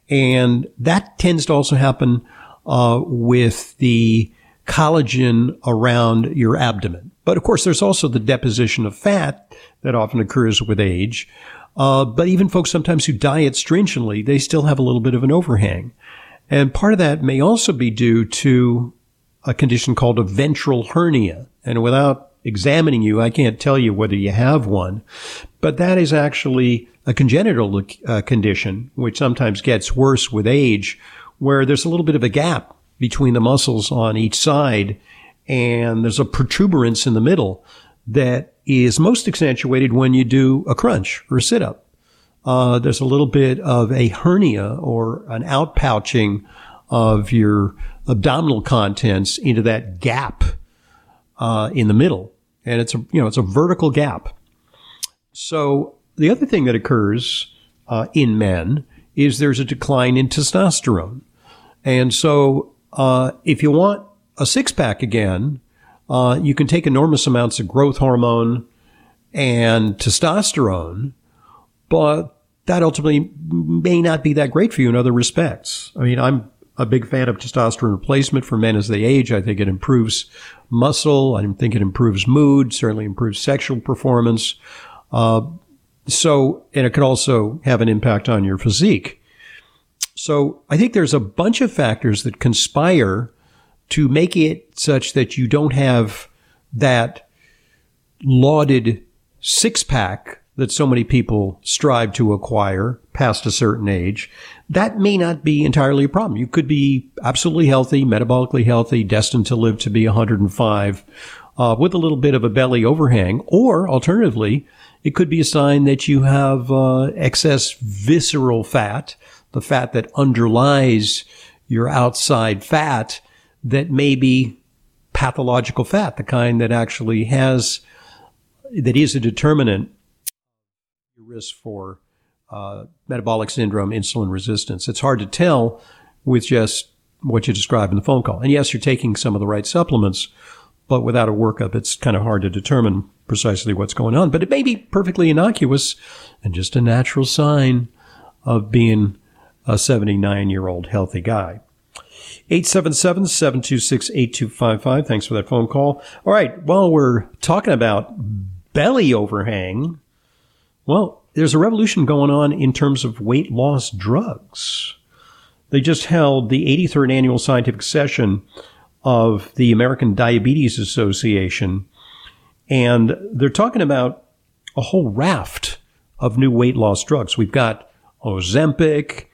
And 0.09 0.67
that 0.77 1.17
tends 1.17 1.45
to 1.45 1.53
also 1.53 1.77
happen 1.77 2.25
uh, 2.65 3.01
with 3.05 3.77
the 3.77 4.31
collagen 4.65 5.57
around 5.65 6.35
your 6.35 6.57
abdomen. 6.57 7.11
But 7.23 7.37
of 7.37 7.43
course, 7.43 7.63
there's 7.63 7.81
also 7.81 8.07
the 8.07 8.19
deposition 8.19 8.85
of 8.85 8.95
fat 8.95 9.53
that 9.81 9.95
often 9.95 10.19
occurs 10.19 10.61
with 10.61 10.79
age. 10.79 11.27
Uh, 11.77 12.03
but 12.03 12.27
even 12.27 12.49
folks 12.49 12.69
sometimes 12.69 13.05
who 13.05 13.13
diet 13.13 13.55
stringently, 13.55 14.21
they 14.21 14.37
still 14.37 14.63
have 14.63 14.79
a 14.79 14.81
little 14.81 14.99
bit 14.99 15.13
of 15.13 15.23
an 15.23 15.31
overhang. 15.31 15.93
And 16.51 16.73
part 16.73 16.93
of 16.93 16.99
that 16.99 17.23
may 17.23 17.41
also 17.41 17.71
be 17.71 17.89
due 17.89 18.25
to 18.25 18.93
a 19.45 19.53
condition 19.53 19.95
called 19.95 20.19
a 20.19 20.23
ventral 20.23 20.83
hernia. 20.83 21.47
And 21.63 21.81
without 21.81 22.31
examining 22.43 23.01
you, 23.01 23.21
I 23.21 23.29
can't 23.29 23.59
tell 23.59 23.79
you 23.79 23.93
whether 23.93 24.15
you 24.15 24.31
have 24.31 24.67
one, 24.67 25.01
but 25.61 25.77
that 25.77 25.97
is 25.97 26.11
actually 26.11 26.89
a 27.05 27.13
congenital 27.13 27.81
uh, 28.05 28.21
condition, 28.21 28.91
which 28.95 29.17
sometimes 29.17 29.61
gets 29.61 29.95
worse 29.95 30.31
with 30.31 30.45
age, 30.45 30.99
where 31.39 31.65
there's 31.65 31.85
a 31.85 31.89
little 31.89 32.05
bit 32.05 32.15
of 32.15 32.23
a 32.23 32.29
gap 32.29 32.75
between 32.99 33.33
the 33.33 33.41
muscles 33.41 33.91
on 33.91 34.17
each 34.17 34.35
side, 34.35 34.99
and 35.47 36.03
there's 36.03 36.19
a 36.19 36.25
protuberance 36.25 37.07
in 37.07 37.13
the 37.13 37.21
middle 37.21 37.65
that 38.05 38.53
is 38.65 38.99
most 38.99 39.27
accentuated 39.27 39.93
when 39.93 40.13
you 40.13 40.23
do 40.23 40.63
a 40.67 40.75
crunch 40.75 41.23
or 41.31 41.37
a 41.37 41.41
sit 41.41 41.61
up. 41.61 41.85
Uh, 42.43 42.79
there's 42.79 42.99
a 42.99 43.05
little 43.05 43.27
bit 43.27 43.59
of 43.59 43.91
a 43.91 44.07
hernia 44.07 44.75
or 44.75 45.23
an 45.29 45.43
outpouching 45.43 46.43
of 46.89 47.31
your 47.31 47.75
abdominal 48.07 48.61
contents 48.61 49.37
into 49.37 49.61
that 49.61 49.99
gap 49.99 50.43
uh, 51.37 51.69
in 51.73 51.87
the 51.87 51.93
middle, 51.93 52.33
and 52.65 52.81
it's 52.81 52.93
a 52.93 52.97
you 53.11 53.21
know 53.21 53.27
it's 53.27 53.37
a 53.37 53.41
vertical 53.41 53.91
gap. 53.91 54.35
So 55.31 55.95
the 56.17 56.29
other 56.29 56.45
thing 56.45 56.65
that 56.65 56.75
occurs 56.75 57.53
uh, 57.87 58.07
in 58.13 58.37
men 58.37 58.85
is 59.15 59.39
there's 59.39 59.59
a 59.59 59.65
decline 59.65 60.17
in 60.17 60.27
testosterone, 60.27 61.21
and 61.85 62.13
so 62.13 62.73
uh, 62.93 63.31
if 63.43 63.63
you 63.63 63.71
want 63.71 64.05
a 64.37 64.45
six 64.45 64.71
pack 64.71 65.03
again, 65.03 65.61
uh, 66.09 66.39
you 66.41 66.55
can 66.55 66.67
take 66.67 66.85
enormous 66.85 67.27
amounts 67.27 67.59
of 67.59 67.67
growth 67.67 67.97
hormone 67.97 68.67
and 69.33 69.95
testosterone, 69.97 71.13
but 71.91 72.37
that 72.67 72.81
ultimately 72.83 73.29
may 73.49 74.01
not 74.01 74.23
be 74.23 74.31
that 74.31 74.49
great 74.49 74.73
for 74.73 74.81
you 74.81 74.87
in 74.87 74.95
other 74.95 75.11
respects. 75.11 75.91
I 75.97 76.03
mean, 76.03 76.19
I'm 76.19 76.49
a 76.77 76.85
big 76.85 77.05
fan 77.05 77.27
of 77.27 77.37
testosterone 77.37 77.91
replacement 77.91 78.45
for 78.45 78.57
men 78.57 78.77
as 78.77 78.87
they 78.87 79.03
age. 79.03 79.33
I 79.33 79.41
think 79.41 79.59
it 79.59 79.67
improves 79.67 80.31
muscle. 80.69 81.35
I 81.35 81.45
think 81.53 81.75
it 81.75 81.81
improves 81.81 82.25
mood, 82.25 82.71
certainly 82.71 83.03
improves 83.03 83.39
sexual 83.39 83.81
performance. 83.81 84.55
Uh, 85.11 85.41
so, 86.07 86.65
and 86.73 86.87
it 86.87 86.93
can 86.93 87.03
also 87.03 87.59
have 87.65 87.81
an 87.81 87.89
impact 87.89 88.29
on 88.29 88.45
your 88.45 88.57
physique. 88.57 89.21
So 90.15 90.61
I 90.69 90.77
think 90.77 90.93
there's 90.93 91.13
a 91.13 91.19
bunch 91.19 91.59
of 91.59 91.73
factors 91.73 92.23
that 92.23 92.39
conspire 92.39 93.33
to 93.89 94.07
make 94.07 94.37
it 94.37 94.79
such 94.79 95.11
that 95.11 95.37
you 95.37 95.45
don't 95.45 95.73
have 95.73 96.29
that 96.71 97.27
lauded 98.23 99.03
six 99.41 99.83
pack 99.83 100.40
that 100.61 100.71
so 100.71 100.85
many 100.85 101.03
people 101.03 101.59
strive 101.63 102.13
to 102.13 102.33
acquire 102.33 102.99
past 103.13 103.45
a 103.47 103.51
certain 103.51 103.89
age, 103.89 104.29
that 104.69 104.99
may 104.99 105.17
not 105.17 105.43
be 105.43 105.65
entirely 105.65 106.03
a 106.03 106.09
problem. 106.09 106.37
You 106.37 106.45
could 106.45 106.67
be 106.67 107.09
absolutely 107.23 107.65
healthy, 107.65 108.05
metabolically 108.05 108.63
healthy, 108.63 109.03
destined 109.03 109.47
to 109.47 109.55
live 109.55 109.79
to 109.79 109.89
be 109.89 110.05
105, 110.05 111.03
uh, 111.57 111.75
with 111.77 111.93
a 111.95 111.97
little 111.97 112.17
bit 112.17 112.35
of 112.35 112.43
a 112.43 112.49
belly 112.49 112.85
overhang, 112.85 113.41
or 113.47 113.89
alternatively, 113.89 114.67
it 115.03 115.15
could 115.15 115.29
be 115.29 115.39
a 115.39 115.45
sign 115.45 115.83
that 115.85 116.07
you 116.07 116.21
have 116.21 116.71
uh, 116.71 117.05
excess 117.15 117.73
visceral 117.73 118.63
fat, 118.63 119.15
the 119.53 119.61
fat 119.61 119.93
that 119.93 120.11
underlies 120.15 121.25
your 121.67 121.89
outside 121.89 122.63
fat 122.63 123.19
that 123.63 123.89
may 123.89 124.15
be 124.15 124.59
pathological 125.13 125.83
fat, 125.83 126.17
the 126.17 126.23
kind 126.23 126.61
that 126.61 126.71
actually 126.71 127.25
has, 127.25 127.81
that 128.71 128.95
is 128.95 129.15
a 129.15 129.19
determinant 129.19 129.91
risk 131.31 131.55
for 131.55 131.99
uh, 132.49 132.85
metabolic 133.07 133.49
syndrome, 133.49 133.91
insulin 133.91 134.29
resistance. 134.29 134.87
It's 134.87 134.99
hard 134.99 135.19
to 135.19 135.25
tell 135.25 135.81
with 136.25 136.45
just 136.47 136.89
what 137.21 137.47
you 137.47 137.53
described 137.53 137.91
in 137.91 137.95
the 137.95 138.03
phone 138.03 138.23
call. 138.23 138.39
And 138.41 138.51
yes, 138.51 138.73
you're 138.73 138.81
taking 138.81 139.15
some 139.15 139.35
of 139.35 139.39
the 139.39 139.47
right 139.47 139.65
supplements, 139.65 140.27
but 140.87 141.01
without 141.01 141.29
a 141.29 141.33
workup, 141.33 141.75
it's 141.75 141.95
kind 141.95 142.17
of 142.17 142.23
hard 142.23 142.41
to 142.41 142.49
determine 142.49 143.09
precisely 143.27 143.73
what's 143.73 143.93
going 143.93 144.15
on. 144.15 144.29
But 144.29 144.43
it 144.43 144.49
may 144.49 144.63
be 144.63 144.75
perfectly 144.75 145.29
innocuous 145.29 145.95
and 146.43 146.53
just 146.53 146.75
a 146.75 146.81
natural 146.81 147.25
sign 147.25 147.87
of 148.43 148.71
being 148.71 149.17
a 149.65 149.77
79 149.77 150.49
year 150.49 150.67
old 150.67 150.87
healthy 150.87 151.21
guy. 151.21 151.61
877 152.49 153.27
726 153.27 154.09
8255. 154.13 155.07
Thanks 155.07 155.25
for 155.25 155.35
that 155.35 155.47
phone 155.47 155.67
call. 155.67 156.01
All 156.25 156.33
right. 156.33 156.61
While 156.63 156.91
we're 156.91 157.27
talking 157.39 157.73
about 157.73 158.13
belly 158.73 159.13
overhang, 159.13 159.99
well, 160.85 161.20
there's 161.33 161.53
a 161.53 161.59
revolution 161.59 162.05
going 162.05 162.29
on 162.29 162.51
in 162.51 162.73
terms 162.73 163.05
of 163.05 163.21
weight 163.21 163.51
loss 163.51 163.89
drugs. 163.89 164.95
They 165.69 165.81
just 165.81 166.05
held 166.05 166.49
the 166.49 166.65
83rd 166.65 167.13
annual 167.13 167.39
scientific 167.39 167.81
session 167.81 168.41
of 169.03 169.53
the 169.55 169.71
American 169.71 170.13
Diabetes 170.13 170.77
Association, 170.77 171.85
and 172.69 173.15
they're 173.31 173.49
talking 173.49 173.81
about 173.81 174.25
a 174.75 174.81
whole 174.81 175.09
raft 175.09 175.77
of 176.19 176.37
new 176.37 176.51
weight 176.51 176.75
loss 176.75 177.03
drugs. 177.03 177.37
We've 177.37 177.51
got 177.51 177.89
Ozempic, 178.23 179.25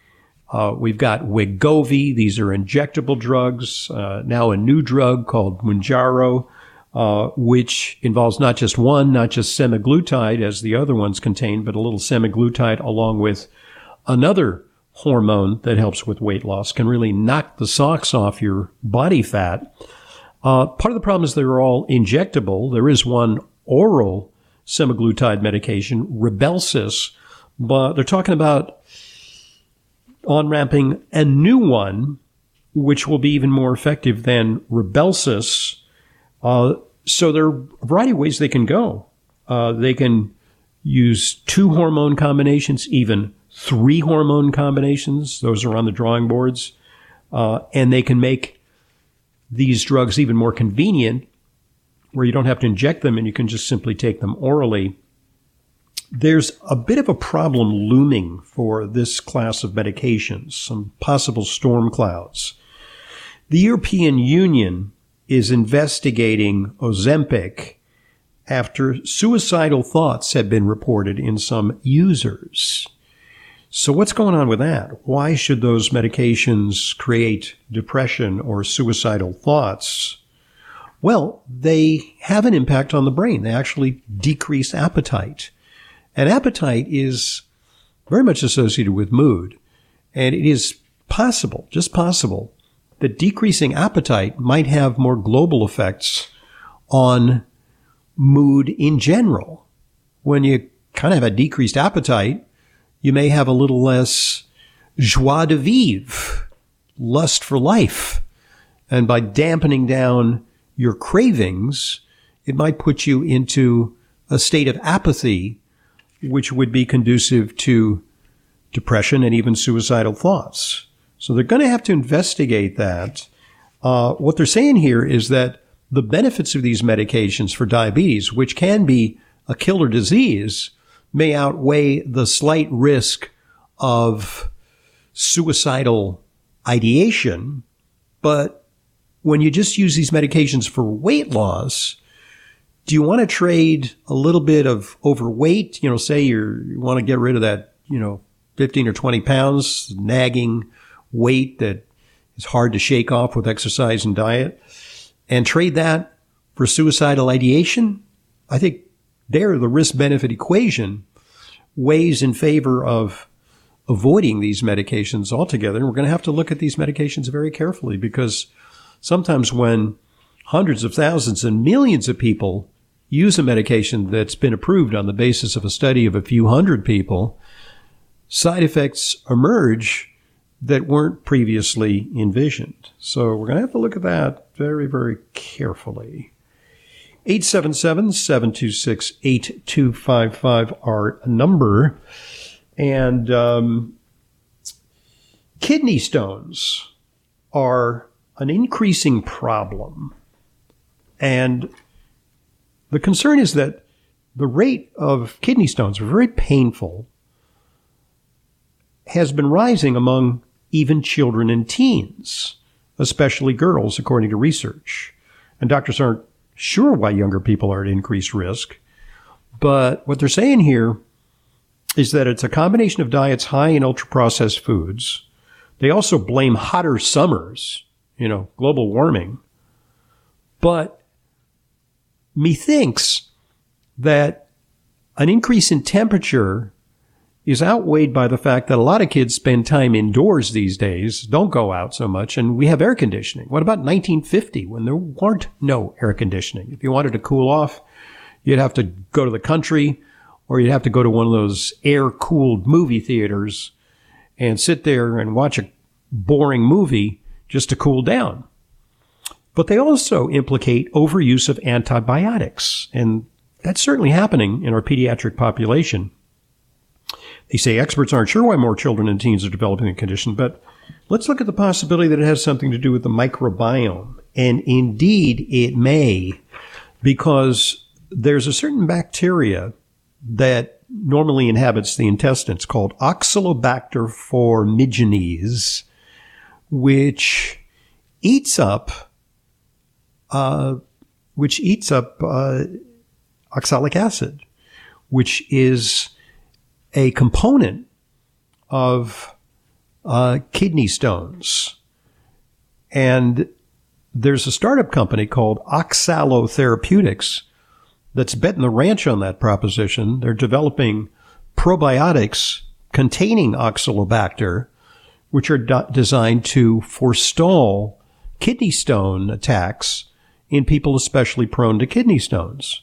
uh, 0.50 0.74
we've 0.78 0.98
got 0.98 1.24
Wegovy. 1.24 2.16
These 2.16 2.40
are 2.40 2.48
injectable 2.48 3.20
drugs. 3.20 3.90
Uh, 3.92 4.24
now 4.26 4.52
a 4.52 4.58
new 4.58 4.82
drug 4.82 5.28
called 5.28 5.62
Mounjaro, 5.62 6.48
uh, 6.98 7.30
which 7.38 8.00
involves 8.02 8.40
not 8.40 8.58
just 8.58 8.76
one, 8.76 9.14
not 9.14 9.30
just 9.30 9.56
semaglutide 9.58 10.42
as 10.42 10.64
the 10.64 10.74
other 10.74 10.96
ones 10.96 11.20
contain, 11.20 11.64
but 11.64 11.76
a 11.76 11.80
little 11.80 12.00
semaglutide 12.00 12.80
along 12.80 13.20
with 13.20 13.48
another 14.08 14.66
hormone 14.94 15.60
that 15.62 15.78
helps 15.78 16.08
with 16.08 16.22
weight 16.22 16.44
loss, 16.44 16.72
can 16.72 16.88
really 16.88 17.14
knock 17.14 17.58
the 17.58 17.68
socks 17.68 18.16
off 18.16 18.42
your 18.42 18.72
body 18.82 19.22
fat. 19.22 19.76
Uh, 20.44 20.66
part 20.66 20.92
of 20.92 20.96
the 20.96 21.04
problem 21.04 21.24
is 21.24 21.36
they're 21.36 21.62
all 21.62 21.86
injectable. 21.86 22.74
There 22.74 22.90
is 22.90 23.06
one 23.06 23.42
oral 23.66 24.34
semaglutide 24.66 25.44
medication, 25.44 26.08
Rybelsus, 26.08 27.12
but 27.60 27.94
they're 27.94 28.04
talking 28.04 28.34
about 28.34 28.80
on 30.26 30.50
ramping 30.50 31.04
a 31.14 31.24
new 31.24 31.60
one, 31.60 32.18
which 32.74 33.08
will 33.08 33.20
be 33.20 33.30
even 33.30 33.52
more 33.52 33.72
effective 33.72 34.24
than 34.24 34.62
Rybelsus. 34.62 35.76
Uh, 36.42 36.74
so 37.08 37.32
there 37.32 37.46
are 37.46 37.58
a 37.82 37.86
variety 37.86 38.12
of 38.12 38.17
ways 38.17 38.38
they 38.38 38.48
can 38.48 38.65
go. 38.65 39.06
Uh, 39.48 39.72
they 39.72 39.93
can 39.93 40.34
use 40.84 41.36
two 41.46 41.74
hormone 41.74 42.15
combinations, 42.15 42.88
even 42.89 43.34
three 43.52 44.00
hormone 44.00 44.52
combinations. 44.52 45.41
Those 45.41 45.65
are 45.65 45.76
on 45.76 45.86
the 45.86 45.91
drawing 45.91 46.28
boards. 46.28 46.74
Uh, 47.32 47.60
and 47.74 47.91
they 47.91 48.02
can 48.02 48.20
make 48.20 48.62
these 49.50 49.84
drugs 49.84 50.20
even 50.20 50.36
more 50.36 50.52
convenient 50.52 51.28
where 52.12 52.26
you 52.26 52.32
don't 52.32 52.46
have 52.46 52.60
to 52.60 52.65
inject 52.65 53.02
them 53.02 53.17
and 53.17 53.28
you 53.28 53.34
can 53.34 53.48
just 53.48 53.67
simply 53.67 53.96
take 53.96 54.22
them 54.22 54.36
orally 54.39 54.98
there's 56.12 56.52
a 56.70 56.76
bit 56.76 56.98
of 56.98 57.10
a 57.10 57.13
problem 57.13 57.70
looming 57.70 58.39
for 58.41 58.88
this 58.88 59.20
class 59.20 59.63
of 59.63 59.72
medications, 59.72 60.54
some 60.54 60.93
possible 61.00 61.43
storm 61.43 61.89
clouds. 61.89 62.54
The 63.50 63.60
European 63.60 64.17
Union 64.17 64.91
is 65.28 65.52
investigating 65.52 66.72
Ozempic 66.80 67.76
after 68.48 69.06
suicidal 69.06 69.84
thoughts 69.84 70.34
have 70.34 70.50
been 70.50 70.66
reported 70.66 71.20
in 71.20 71.38
some 71.38 71.80
users. 71.84 72.88
So 73.70 73.92
what's 73.92 74.13
going 74.13 74.36
on 74.36 74.48
with 74.48 74.60
that? 74.60 75.06
Why 75.06 75.36
should 75.36 75.62
those 75.62 75.90
medications 75.90 76.98
create 76.98 77.56
depression 77.72 78.40
or 78.40 78.63
suicidal 78.63 79.34
thoughts? 79.34 80.18
Well, 81.02 81.44
they 81.48 82.16
have 82.22 82.46
an 82.46 82.54
impact 82.54 82.94
on 82.94 83.06
the 83.06 83.12
brain. 83.12 83.44
They 83.44 83.52
actually 83.52 84.02
decrease 84.18 84.74
appetite. 84.74 85.52
And 86.16 86.30
appetite 86.30 86.88
is 86.90 87.44
very 88.10 88.24
much 88.24 88.42
associated 88.42 88.94
with 88.94 89.12
mood. 89.12 89.60
And 90.16 90.34
it 90.34 90.46
is 90.46 90.80
possible, 91.10 91.68
just 91.70 91.94
possible, 91.94 92.54
that 93.00 93.20
decreasing 93.20 93.74
appetite 93.74 94.40
might 94.40 94.68
have 94.68 94.98
more 94.98 95.16
global 95.16 95.66
effects 95.66 96.30
on 96.90 97.44
mood 98.16 98.70
in 98.70 99.00
general. 99.00 99.68
When 100.24 100.44
you 100.44 100.70
kind 100.94 101.14
of 101.14 101.22
have 101.22 101.32
a 101.32 101.36
decreased 101.36 101.78
appetite, 101.78 102.46
you 103.02 103.14
may 103.14 103.30
have 103.30 103.48
a 103.48 103.52
little 103.54 103.84
less 103.84 104.44
joie 104.98 105.46
de 105.46 105.56
vivre, 105.56 106.48
lust 106.98 107.44
for 107.44 107.60
life. 107.60 108.22
And 108.90 109.08
by 109.08 109.20
dampening 109.20 109.86
down 109.86 110.46
your 110.76 110.94
cravings, 110.94 112.02
it 112.46 112.56
might 112.56 112.80
put 112.80 113.06
you 113.06 113.22
into 113.22 113.96
a 114.30 114.40
state 114.40 114.68
of 114.68 114.80
apathy 114.82 115.60
which 116.24 116.52
would 116.52 116.72
be 116.72 116.86
conducive 116.86 117.56
to 117.58 118.04
depression 118.72 119.24
and 119.24 119.36
even 119.36 119.56
suicidal 119.56 120.14
thoughts. 120.14 120.87
So 121.18 121.34
they're 121.34 121.44
going 121.44 121.62
to 121.62 121.70
have 121.70 121.84
to 121.84 121.94
investigate 121.94 122.78
that. 122.78 123.28
Uh, 123.82 124.14
what 124.14 124.38
they're 124.38 124.46
saying 124.46 124.78
here 124.78 125.06
is 125.06 125.30
that 125.30 125.64
the 125.92 126.04
benefits 126.04 126.56
of 126.56 126.62
these 126.62 126.82
medications 126.82 127.56
for 127.56 127.66
diabetes, 127.66 128.34
which 128.34 128.56
can 128.56 128.86
be 128.86 129.20
a 129.48 129.56
killer 129.56 129.88
disease, 129.88 130.72
may 131.14 131.34
outweigh 131.34 132.02
the 132.02 132.28
slight 132.28 132.68
risk 132.72 133.32
of 133.80 134.50
suicidal 135.14 136.24
ideation. 136.68 137.64
But 138.22 138.68
when 139.22 139.42
you 139.42 139.50
just 139.50 139.78
use 139.78 139.96
these 139.96 140.12
medications 140.12 140.70
for 140.70 140.84
weight 140.84 141.32
loss, 141.32 141.98
do 142.86 142.96
you 142.96 143.02
want 143.02 143.22
to 143.22 143.28
trade 143.28 143.92
a 144.08 144.14
little 144.14 144.42
bit 144.42 144.66
of 144.66 144.98
overweight? 145.04 145.82
You 145.82 145.90
know, 145.90 145.98
say 145.98 146.22
you 146.22 146.76
want 146.78 147.00
to 147.00 147.06
get 147.06 147.20
rid 147.20 147.36
of 147.36 147.42
that, 147.42 147.76
you 147.88 148.00
know, 148.00 148.22
15 148.58 148.88
or 148.88 148.94
20 148.94 149.22
pounds, 149.22 149.94
nagging 149.98 150.70
weight 151.12 151.60
that 151.60 151.86
is 152.36 152.46
hard 152.46 152.74
to 152.74 152.80
shake 152.80 153.12
off 153.12 153.36
with 153.36 153.48
exercise 153.48 154.06
and 154.06 154.15
diet, 154.15 154.62
and 155.30 155.46
trade 155.46 155.76
that 155.76 156.17
for 156.56 156.65
suicidal 156.65 157.30
ideation? 157.30 158.04
I 158.50 158.60
think 158.60 158.82
there 159.30 159.58
the 159.58 159.67
risk 159.67 159.98
benefit 159.98 160.32
equation 160.32 161.06
weighs 161.76 162.22
in 162.22 162.34
favor 162.34 162.84
of 162.84 163.28
avoiding 163.89 164.39
these 164.39 164.62
medications 164.62 165.32
altogether. 165.32 165.78
And 165.78 165.88
we're 165.88 165.93
going 165.93 166.06
to 166.06 166.12
have 166.12 166.24
to 166.24 166.32
look 166.32 166.52
at 166.52 166.60
these 166.60 166.76
medications 166.76 167.32
very 167.32 167.52
carefully 167.52 167.98
because 167.98 168.48
sometimes 169.00 169.54
when 169.54 169.96
hundreds 170.46 170.84
of 170.84 170.93
thousands 170.93 171.43
and 171.43 171.63
millions 171.63 172.10
of 172.10 172.17
people 172.17 172.70
use 173.10 173.39
a 173.39 173.43
medication 173.43 174.12
that's 174.12 174.36
been 174.36 174.54
approved 174.54 174.93
on 174.93 175.06
the 175.06 175.13
basis 175.13 175.56
of 175.56 175.63
a 175.63 175.70
study 175.70 176.06
of 176.06 176.15
a 176.15 176.22
few 176.22 176.48
hundred 176.48 176.84
people, 176.84 177.39
side 178.28 178.63
effects 178.63 179.17
emerge 179.30 180.13
that 180.62 180.88
weren't 180.88 181.24
previously 181.24 182.10
envisioned. 182.15 182.89
So 182.98 183.36
we're 183.36 183.48
going 183.48 183.58
to 183.58 183.62
have 183.62 183.72
to 183.72 183.78
look 183.78 183.96
at 183.96 184.02
that 184.02 184.48
very, 184.56 184.88
very 184.88 185.17
carefully. 185.34 186.32
877 187.26 188.13
726 188.13 189.13
8255, 189.22 190.74
our 190.84 191.20
number. 191.26 192.00
And 192.78 193.30
um, 193.30 193.98
kidney 195.60 196.00
stones 196.00 196.93
are 197.54 198.08
an 198.38 198.50
increasing 198.50 199.22
problem. 199.22 200.13
And 201.20 201.70
the 202.91 203.00
concern 203.00 203.39
is 203.39 203.54
that 203.56 203.84
the 204.36 204.48
rate 204.48 204.91
of 204.96 205.39
kidney 205.41 205.67
stones 205.67 205.98
very 205.98 206.28
painful, 206.28 207.08
has 209.08 209.32
been 209.32 209.48
rising 209.48 209.96
among 209.96 210.43
even 210.72 211.02
children 211.02 211.50
and 211.50 211.68
teens, 211.68 212.58
especially 213.00 213.54
girls, 213.54 214.00
according 214.00 214.30
to 214.30 214.36
research. 214.36 215.14
And 215.60 215.70
doctors 215.70 216.00
aren't 216.00 216.24
sure 216.56 216.94
why 216.94 217.12
younger 217.12 217.40
people 217.40 217.72
are 217.72 217.84
at 217.84 217.90
increased 217.90 218.34
risk. 218.34 218.78
But 219.60 220.08
what 220.08 220.20
they're 220.20 220.30
saying 220.30 220.62
here 220.62 220.98
is 221.96 222.12
that 222.12 222.28
it's 222.28 222.44
a 222.44 222.50
combination 222.50 223.02
of 223.02 223.10
diets 223.10 223.46
high 223.46 223.70
in 223.70 223.84
ultra 223.84 224.08
processed 224.08 224.60
foods. 224.60 225.26
They 225.80 225.90
also 225.90 226.18
blame 226.18 226.56
hotter 226.56 227.00
summers, 227.00 227.86
you 228.18 228.28
know, 228.28 228.50
global 228.58 228.92
warming. 228.92 229.40
But 230.60 231.02
methinks 232.36 233.30
that 233.98 234.48
an 235.18 235.30
increase 235.30 235.72
in 235.72 235.82
temperature 235.82 236.72
is 237.48 237.64
outweighed 237.64 238.14
by 238.14 238.28
the 238.28 238.38
fact 238.38 238.68
that 238.68 238.78
a 238.78 238.82
lot 238.82 239.02
of 239.02 239.10
kids 239.10 239.34
spend 239.34 239.66
time 239.66 239.96
indoors 239.96 240.52
these 240.52 240.78
days, 240.78 241.22
don't 241.22 241.50
go 241.50 241.72
out 241.72 241.96
so 241.96 242.06
much, 242.06 242.38
and 242.38 242.58
we 242.58 242.68
have 242.68 242.82
air 242.82 242.94
conditioning. 242.94 243.48
What 243.48 243.62
about 243.62 243.80
1950 243.80 244.66
when 244.66 244.84
there 244.84 244.98
weren't 244.98 245.48
no 245.62 245.96
air 246.02 246.14
conditioning? 246.14 246.74
If 246.74 246.84
you 246.84 246.92
wanted 246.92 247.14
to 247.14 247.20
cool 247.20 247.50
off, 247.50 247.80
you'd 248.44 248.60
have 248.60 248.74
to 248.74 248.84
go 248.84 249.24
to 249.24 249.32
the 249.32 249.40
country 249.40 250.04
or 250.50 250.60
you'd 250.60 250.72
have 250.72 250.84
to 250.84 250.90
go 250.90 251.02
to 251.02 251.10
one 251.10 251.26
of 251.26 251.32
those 251.32 251.72
air 251.86 252.12
cooled 252.12 252.68
movie 252.68 253.00
theaters 253.00 253.72
and 254.38 254.60
sit 254.60 254.84
there 254.84 255.18
and 255.18 255.34
watch 255.34 255.58
a 255.58 255.72
boring 256.12 256.64
movie 256.64 257.22
just 257.48 257.70
to 257.70 257.78
cool 257.78 258.02
down. 258.02 258.44
But 259.56 259.68
they 259.68 259.80
also 259.80 260.30
implicate 260.30 260.92
overuse 260.92 261.48
of 261.48 261.60
antibiotics, 261.64 262.90
and 262.92 263.26
that's 263.64 263.80
certainly 263.80 264.12
happening 264.12 264.64
in 264.64 264.74
our 264.74 264.82
pediatric 264.82 265.38
population. 265.38 266.12
They 267.52 267.58
say 267.58 267.80
experts 267.80 268.14
aren't 268.14 268.30
sure 268.30 268.44
why 268.44 268.56
more 268.58 268.76
children 268.76 269.08
and 269.08 269.20
teens 269.20 269.46
are 269.46 269.50
developing 269.50 269.88
the 269.88 269.94
condition, 269.94 270.36
but 270.36 270.62
let's 271.10 271.30
look 271.30 271.40
at 271.40 271.48
the 271.48 271.54
possibility 271.54 272.10
that 272.10 272.20
it 272.20 272.26
has 272.26 272.44
something 272.44 272.72
to 272.72 272.78
do 272.78 272.92
with 272.92 273.04
the 273.04 273.10
microbiome. 273.10 274.16
And 274.36 274.62
indeed, 274.62 275.48
it 275.50 275.76
may, 275.76 276.40
because 277.02 277.86
there's 278.10 278.48
a 278.48 278.54
certain 278.54 278.86
bacteria 278.86 279.74
that 280.30 280.82
normally 280.90 281.50
inhabits 281.50 281.96
the 281.96 282.08
intestines 282.08 282.66
called 282.66 282.98
Oxalobacter 283.00 284.10
formigenes, 284.10 285.84
which 286.70 287.60
eats 288.22 288.60
up, 288.60 289.12
uh, 290.32 290.76
which 291.36 291.60
eats 291.60 291.92
up 291.92 292.22
uh, 292.24 292.64
oxalic 293.56 293.96
acid, 293.96 294.42
which 295.10 295.44
is 295.52 296.10
a 296.93 297.12
component 297.12 297.88
of 298.69 299.36
uh, 300.06 300.39
kidney 300.52 300.88
stones. 300.88 301.76
And 302.91 303.50
there's 304.13 304.47
a 304.47 304.52
startup 304.52 304.91
company 304.91 305.28
called 305.28 305.63
Oxalo 305.65 306.50
Therapeutics 306.50 307.43
that's 308.13 308.36
betting 308.36 308.62
the 308.62 308.69
ranch 308.69 309.06
on 309.06 309.19
that 309.19 309.39
proposition. 309.39 310.21
They're 310.21 310.34
developing 310.34 311.10
probiotics 311.56 312.62
containing 312.93 313.54
oxalobacter, 313.54 314.67
which 315.30 315.52
are 315.52 315.58
do- 315.58 315.86
designed 315.91 316.45
to 316.45 316.82
forestall 316.82 318.02
kidney 318.39 318.71
stone 318.71 319.30
attacks 319.30 320.06
in 320.50 320.65
people 320.65 320.95
especially 320.95 321.45
prone 321.45 321.78
to 321.80 321.86
kidney 321.86 322.19
stones. 322.19 322.82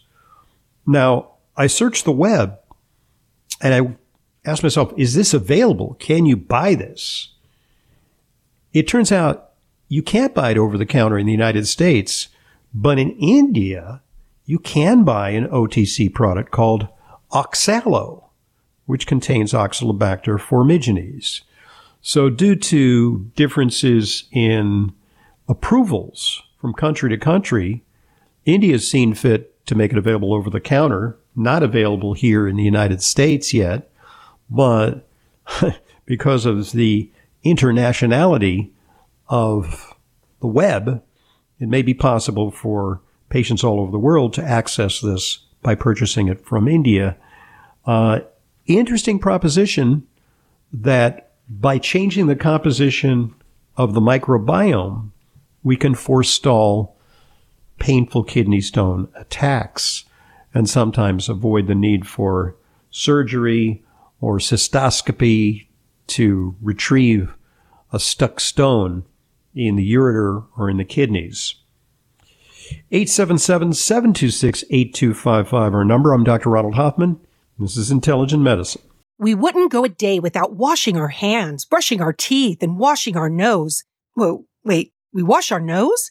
Now, 0.87 1.31
I 1.57 1.67
searched 1.67 2.05
the 2.05 2.13
web 2.13 2.59
and 3.61 3.75
I 3.75 3.97
asked 4.49 4.63
myself, 4.63 4.93
is 4.97 5.15
this 5.15 5.35
available? 5.35 5.97
Can 5.99 6.27
you 6.27 6.37
buy 6.37 6.75
this? 6.75 7.31
It 8.73 8.89
turns 8.89 9.13
out 9.13 9.53
you 9.89 10.03
can't 10.03 10.35
buy 10.35 10.51
it 10.51 10.59
over 10.59 10.77
the 10.77 10.87
counter 10.87 11.19
in 11.19 11.27
the 11.27 11.33
United 11.33 11.67
States, 11.67 12.29
but 12.73 12.99
in 12.99 13.11
India, 13.13 14.03
you 14.45 14.59
can 14.59 15.05
buy 15.05 15.31
an 15.31 15.49
OTC 15.49 16.13
product 16.13 16.51
called 16.51 16.89
Oxalo, 17.33 18.25
which 18.87 19.07
contains 19.07 19.53
Oxalobacter 19.53 20.39
formigenes. 20.39 21.43
So 22.03 22.29
due 22.29 22.57
to 22.57 23.31
differences 23.35 24.25
in 24.31 24.93
approvals 25.49 26.43
from 26.61 26.75
country 26.75 27.09
to 27.11 27.17
country, 27.17 27.85
India 28.45 28.73
has 28.73 28.91
seen 28.91 29.15
fit 29.15 29.65
to 29.67 29.75
make 29.75 29.93
it 29.93 29.99
available 29.99 30.35
over 30.35 30.51
the 30.51 30.61
counter, 30.61 31.17
not 31.37 31.63
available 31.63 32.15
here 32.15 32.47
in 32.47 32.57
the 32.57 32.63
United 32.63 33.03
States 33.03 33.53
yet, 33.53 33.91
but 34.49 35.07
because 36.07 36.47
of 36.47 36.73
the 36.73 37.11
internationality 37.45 38.71
of 39.29 39.95
the 40.41 40.47
web, 40.47 41.03
it 41.59 41.69
may 41.69 41.83
be 41.83 41.95
possible 41.95 42.51
for 42.51 43.01
patients 43.29 43.65
all 43.65 43.81
over 43.81 43.91
the 43.91 43.99
world 43.99 44.33
to 44.35 44.43
access 44.43 45.01
this 45.01 45.41
by 45.63 45.75
purchasing 45.75 46.29
it 46.29 46.45
from 46.45 46.69
India. 46.69 47.17
Uh, 47.87 48.21
interesting 48.67 49.19
proposition 49.19 50.07
that 50.73 51.33
by 51.49 51.79
changing 51.79 52.27
the 52.27 52.37
composition 52.37 53.35
of 53.77 53.95
the 53.95 54.01
microbiome, 54.01 55.11
we 55.63 55.77
can 55.77 55.95
forestall 55.95 56.97
painful 57.79 58.23
kidney 58.23 58.61
stone 58.61 59.09
attacks 59.17 60.05
and 60.55 60.71
sometimes 60.71 61.29
avoid 61.29 61.67
the 61.67 61.75
need 61.75 62.07
for 62.07 62.55
surgery 62.91 63.83
or 64.21 64.39
cystoscopy 64.39 65.67
to 66.07 66.55
retrieve 66.63 67.35
a 67.93 67.99
stuck 67.99 68.39
stone 68.41 69.05
in 69.55 69.77
the 69.77 69.95
ureter 69.95 70.47
or 70.57 70.71
in 70.71 70.79
the 70.79 70.85
kidneys. 70.85 71.57
877-726-8255 72.93 75.53
our 75.53 75.85
number. 75.85 76.13
I'm 76.13 76.25
Dr. 76.25 76.51
Ronald 76.51 76.77
Hoffman. 76.77 77.21
This 77.59 77.77
is 77.77 77.91
Intelligent 77.91 78.43
Medicine. 78.43 78.83
We 79.19 79.35
wouldn't 79.35 79.71
go 79.71 79.85
a 79.85 79.89
day 79.89 80.19
without 80.19 80.55
washing 80.55 80.97
our 80.97 81.09
hands, 81.09 81.65
brushing 81.65 82.01
our 82.01 82.13
teeth, 82.13 82.63
and 82.63 82.79
washing 82.79 83.17
our 83.17 83.29
nose. 83.29 83.85
Whoa, 84.15 84.47
wait, 84.65 84.93
we 85.13 85.23
wash 85.23 85.53
our 85.53 85.61
nose? 85.61 86.11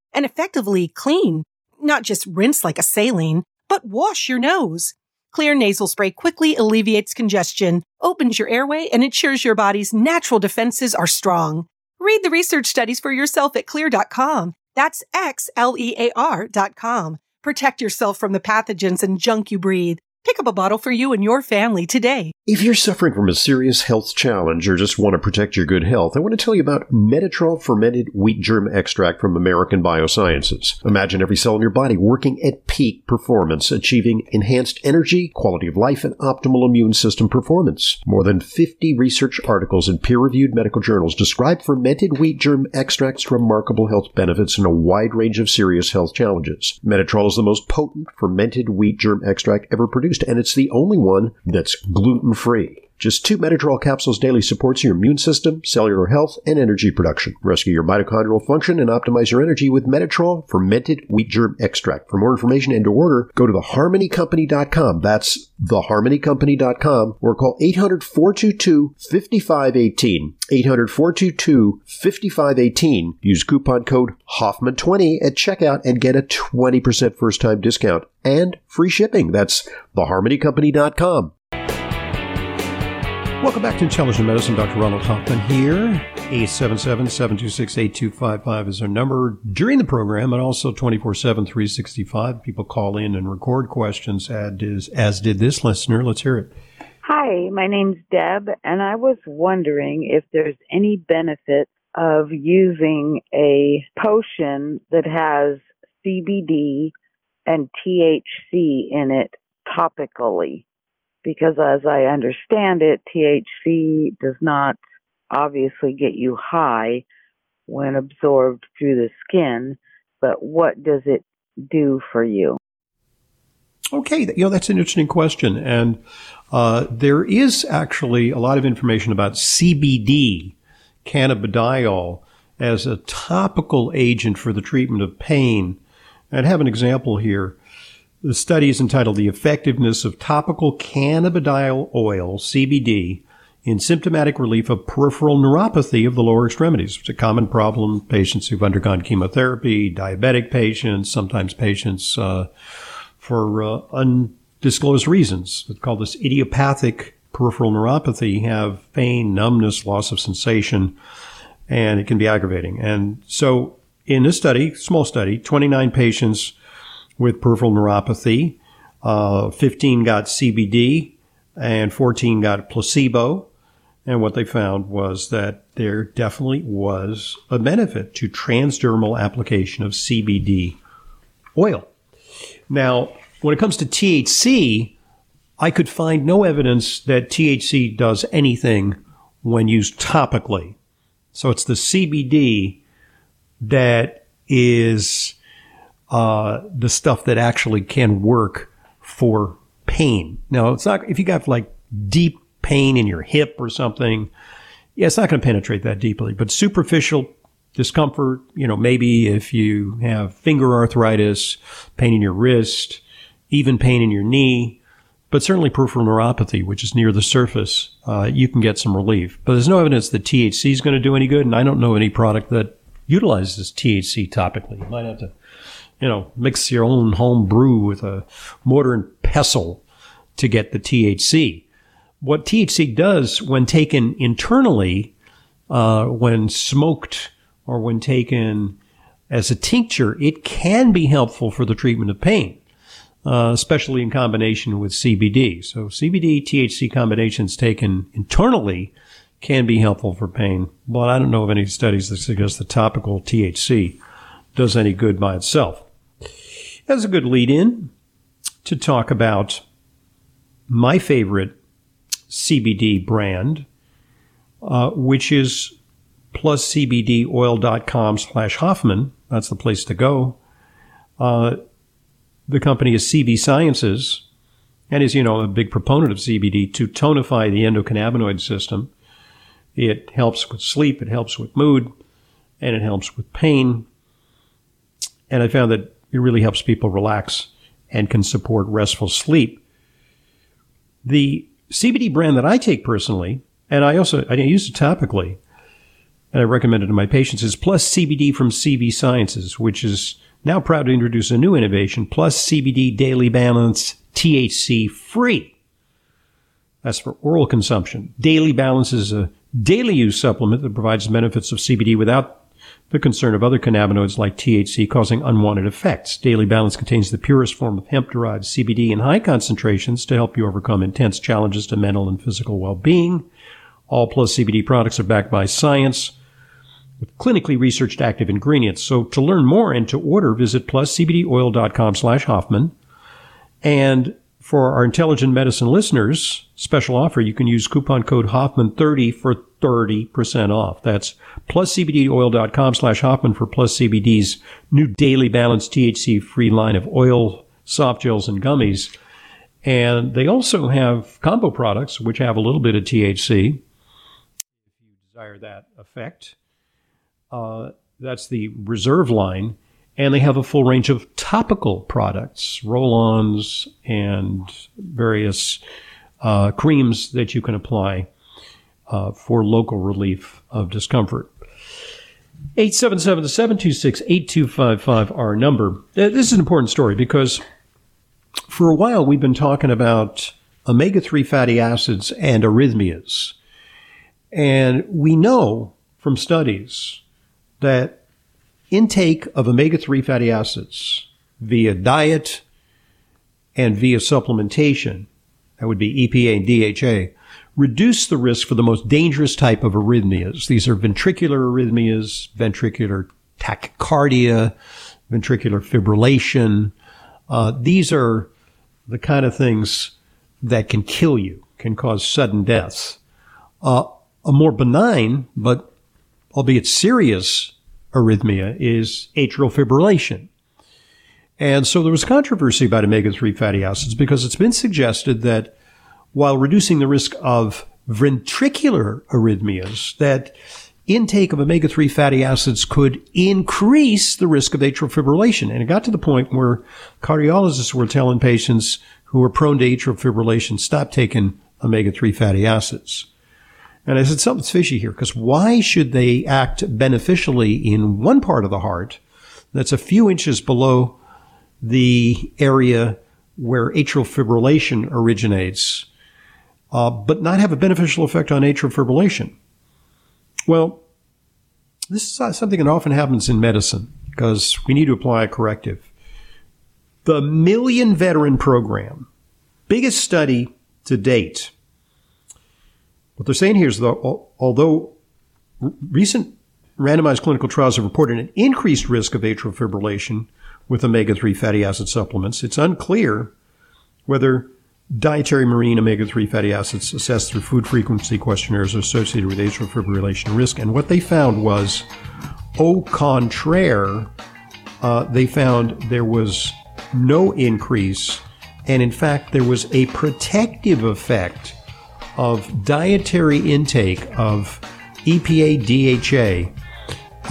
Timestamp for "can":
162.05-162.19, 197.81-198.21, 218.49-218.59, 240.43-240.91, 249.39-249.65, 288.09-288.23, 337.33-337.47, 367.41-367.53, 410.69-410.81, 411.59-411.75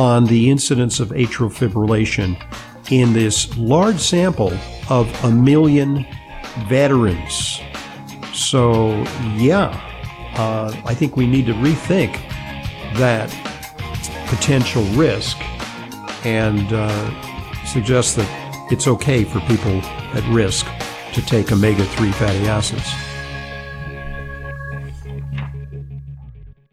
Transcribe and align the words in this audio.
on 0.03 0.25
the 0.25 0.51
incidence 0.51 0.99
of 0.99 1.11
atrial 1.11 1.51
fibrillation 1.53 2.41
in 2.91 3.13
this 3.13 3.55
large 3.59 3.99
sample 3.99 4.53
of 4.89 5.25
a 5.25 5.31
million 5.31 6.07
veterans. 6.69 7.61
So, 8.33 8.91
yeah, 9.37 9.79
uh, 10.35 10.75
I 10.85 10.95
think 10.95 11.17
we 11.17 11.27
need 11.27 11.47
to 11.47 11.55
rethink 11.55 12.15
that 12.97 13.29
potential 14.29 14.85
risk 14.95 15.37
and 16.25 16.73
uh, 16.73 17.65
suggest 17.65 18.17
that 18.17 18.69
it's 18.71 18.87
okay 18.87 19.25
for 19.25 19.41
people 19.41 19.81
at 20.15 20.25
risk 20.33 20.67
to 21.15 21.23
take 21.23 21.51
omega 21.51 21.85
3 21.85 22.13
fatty 22.13 22.47
acids. 22.47 23.10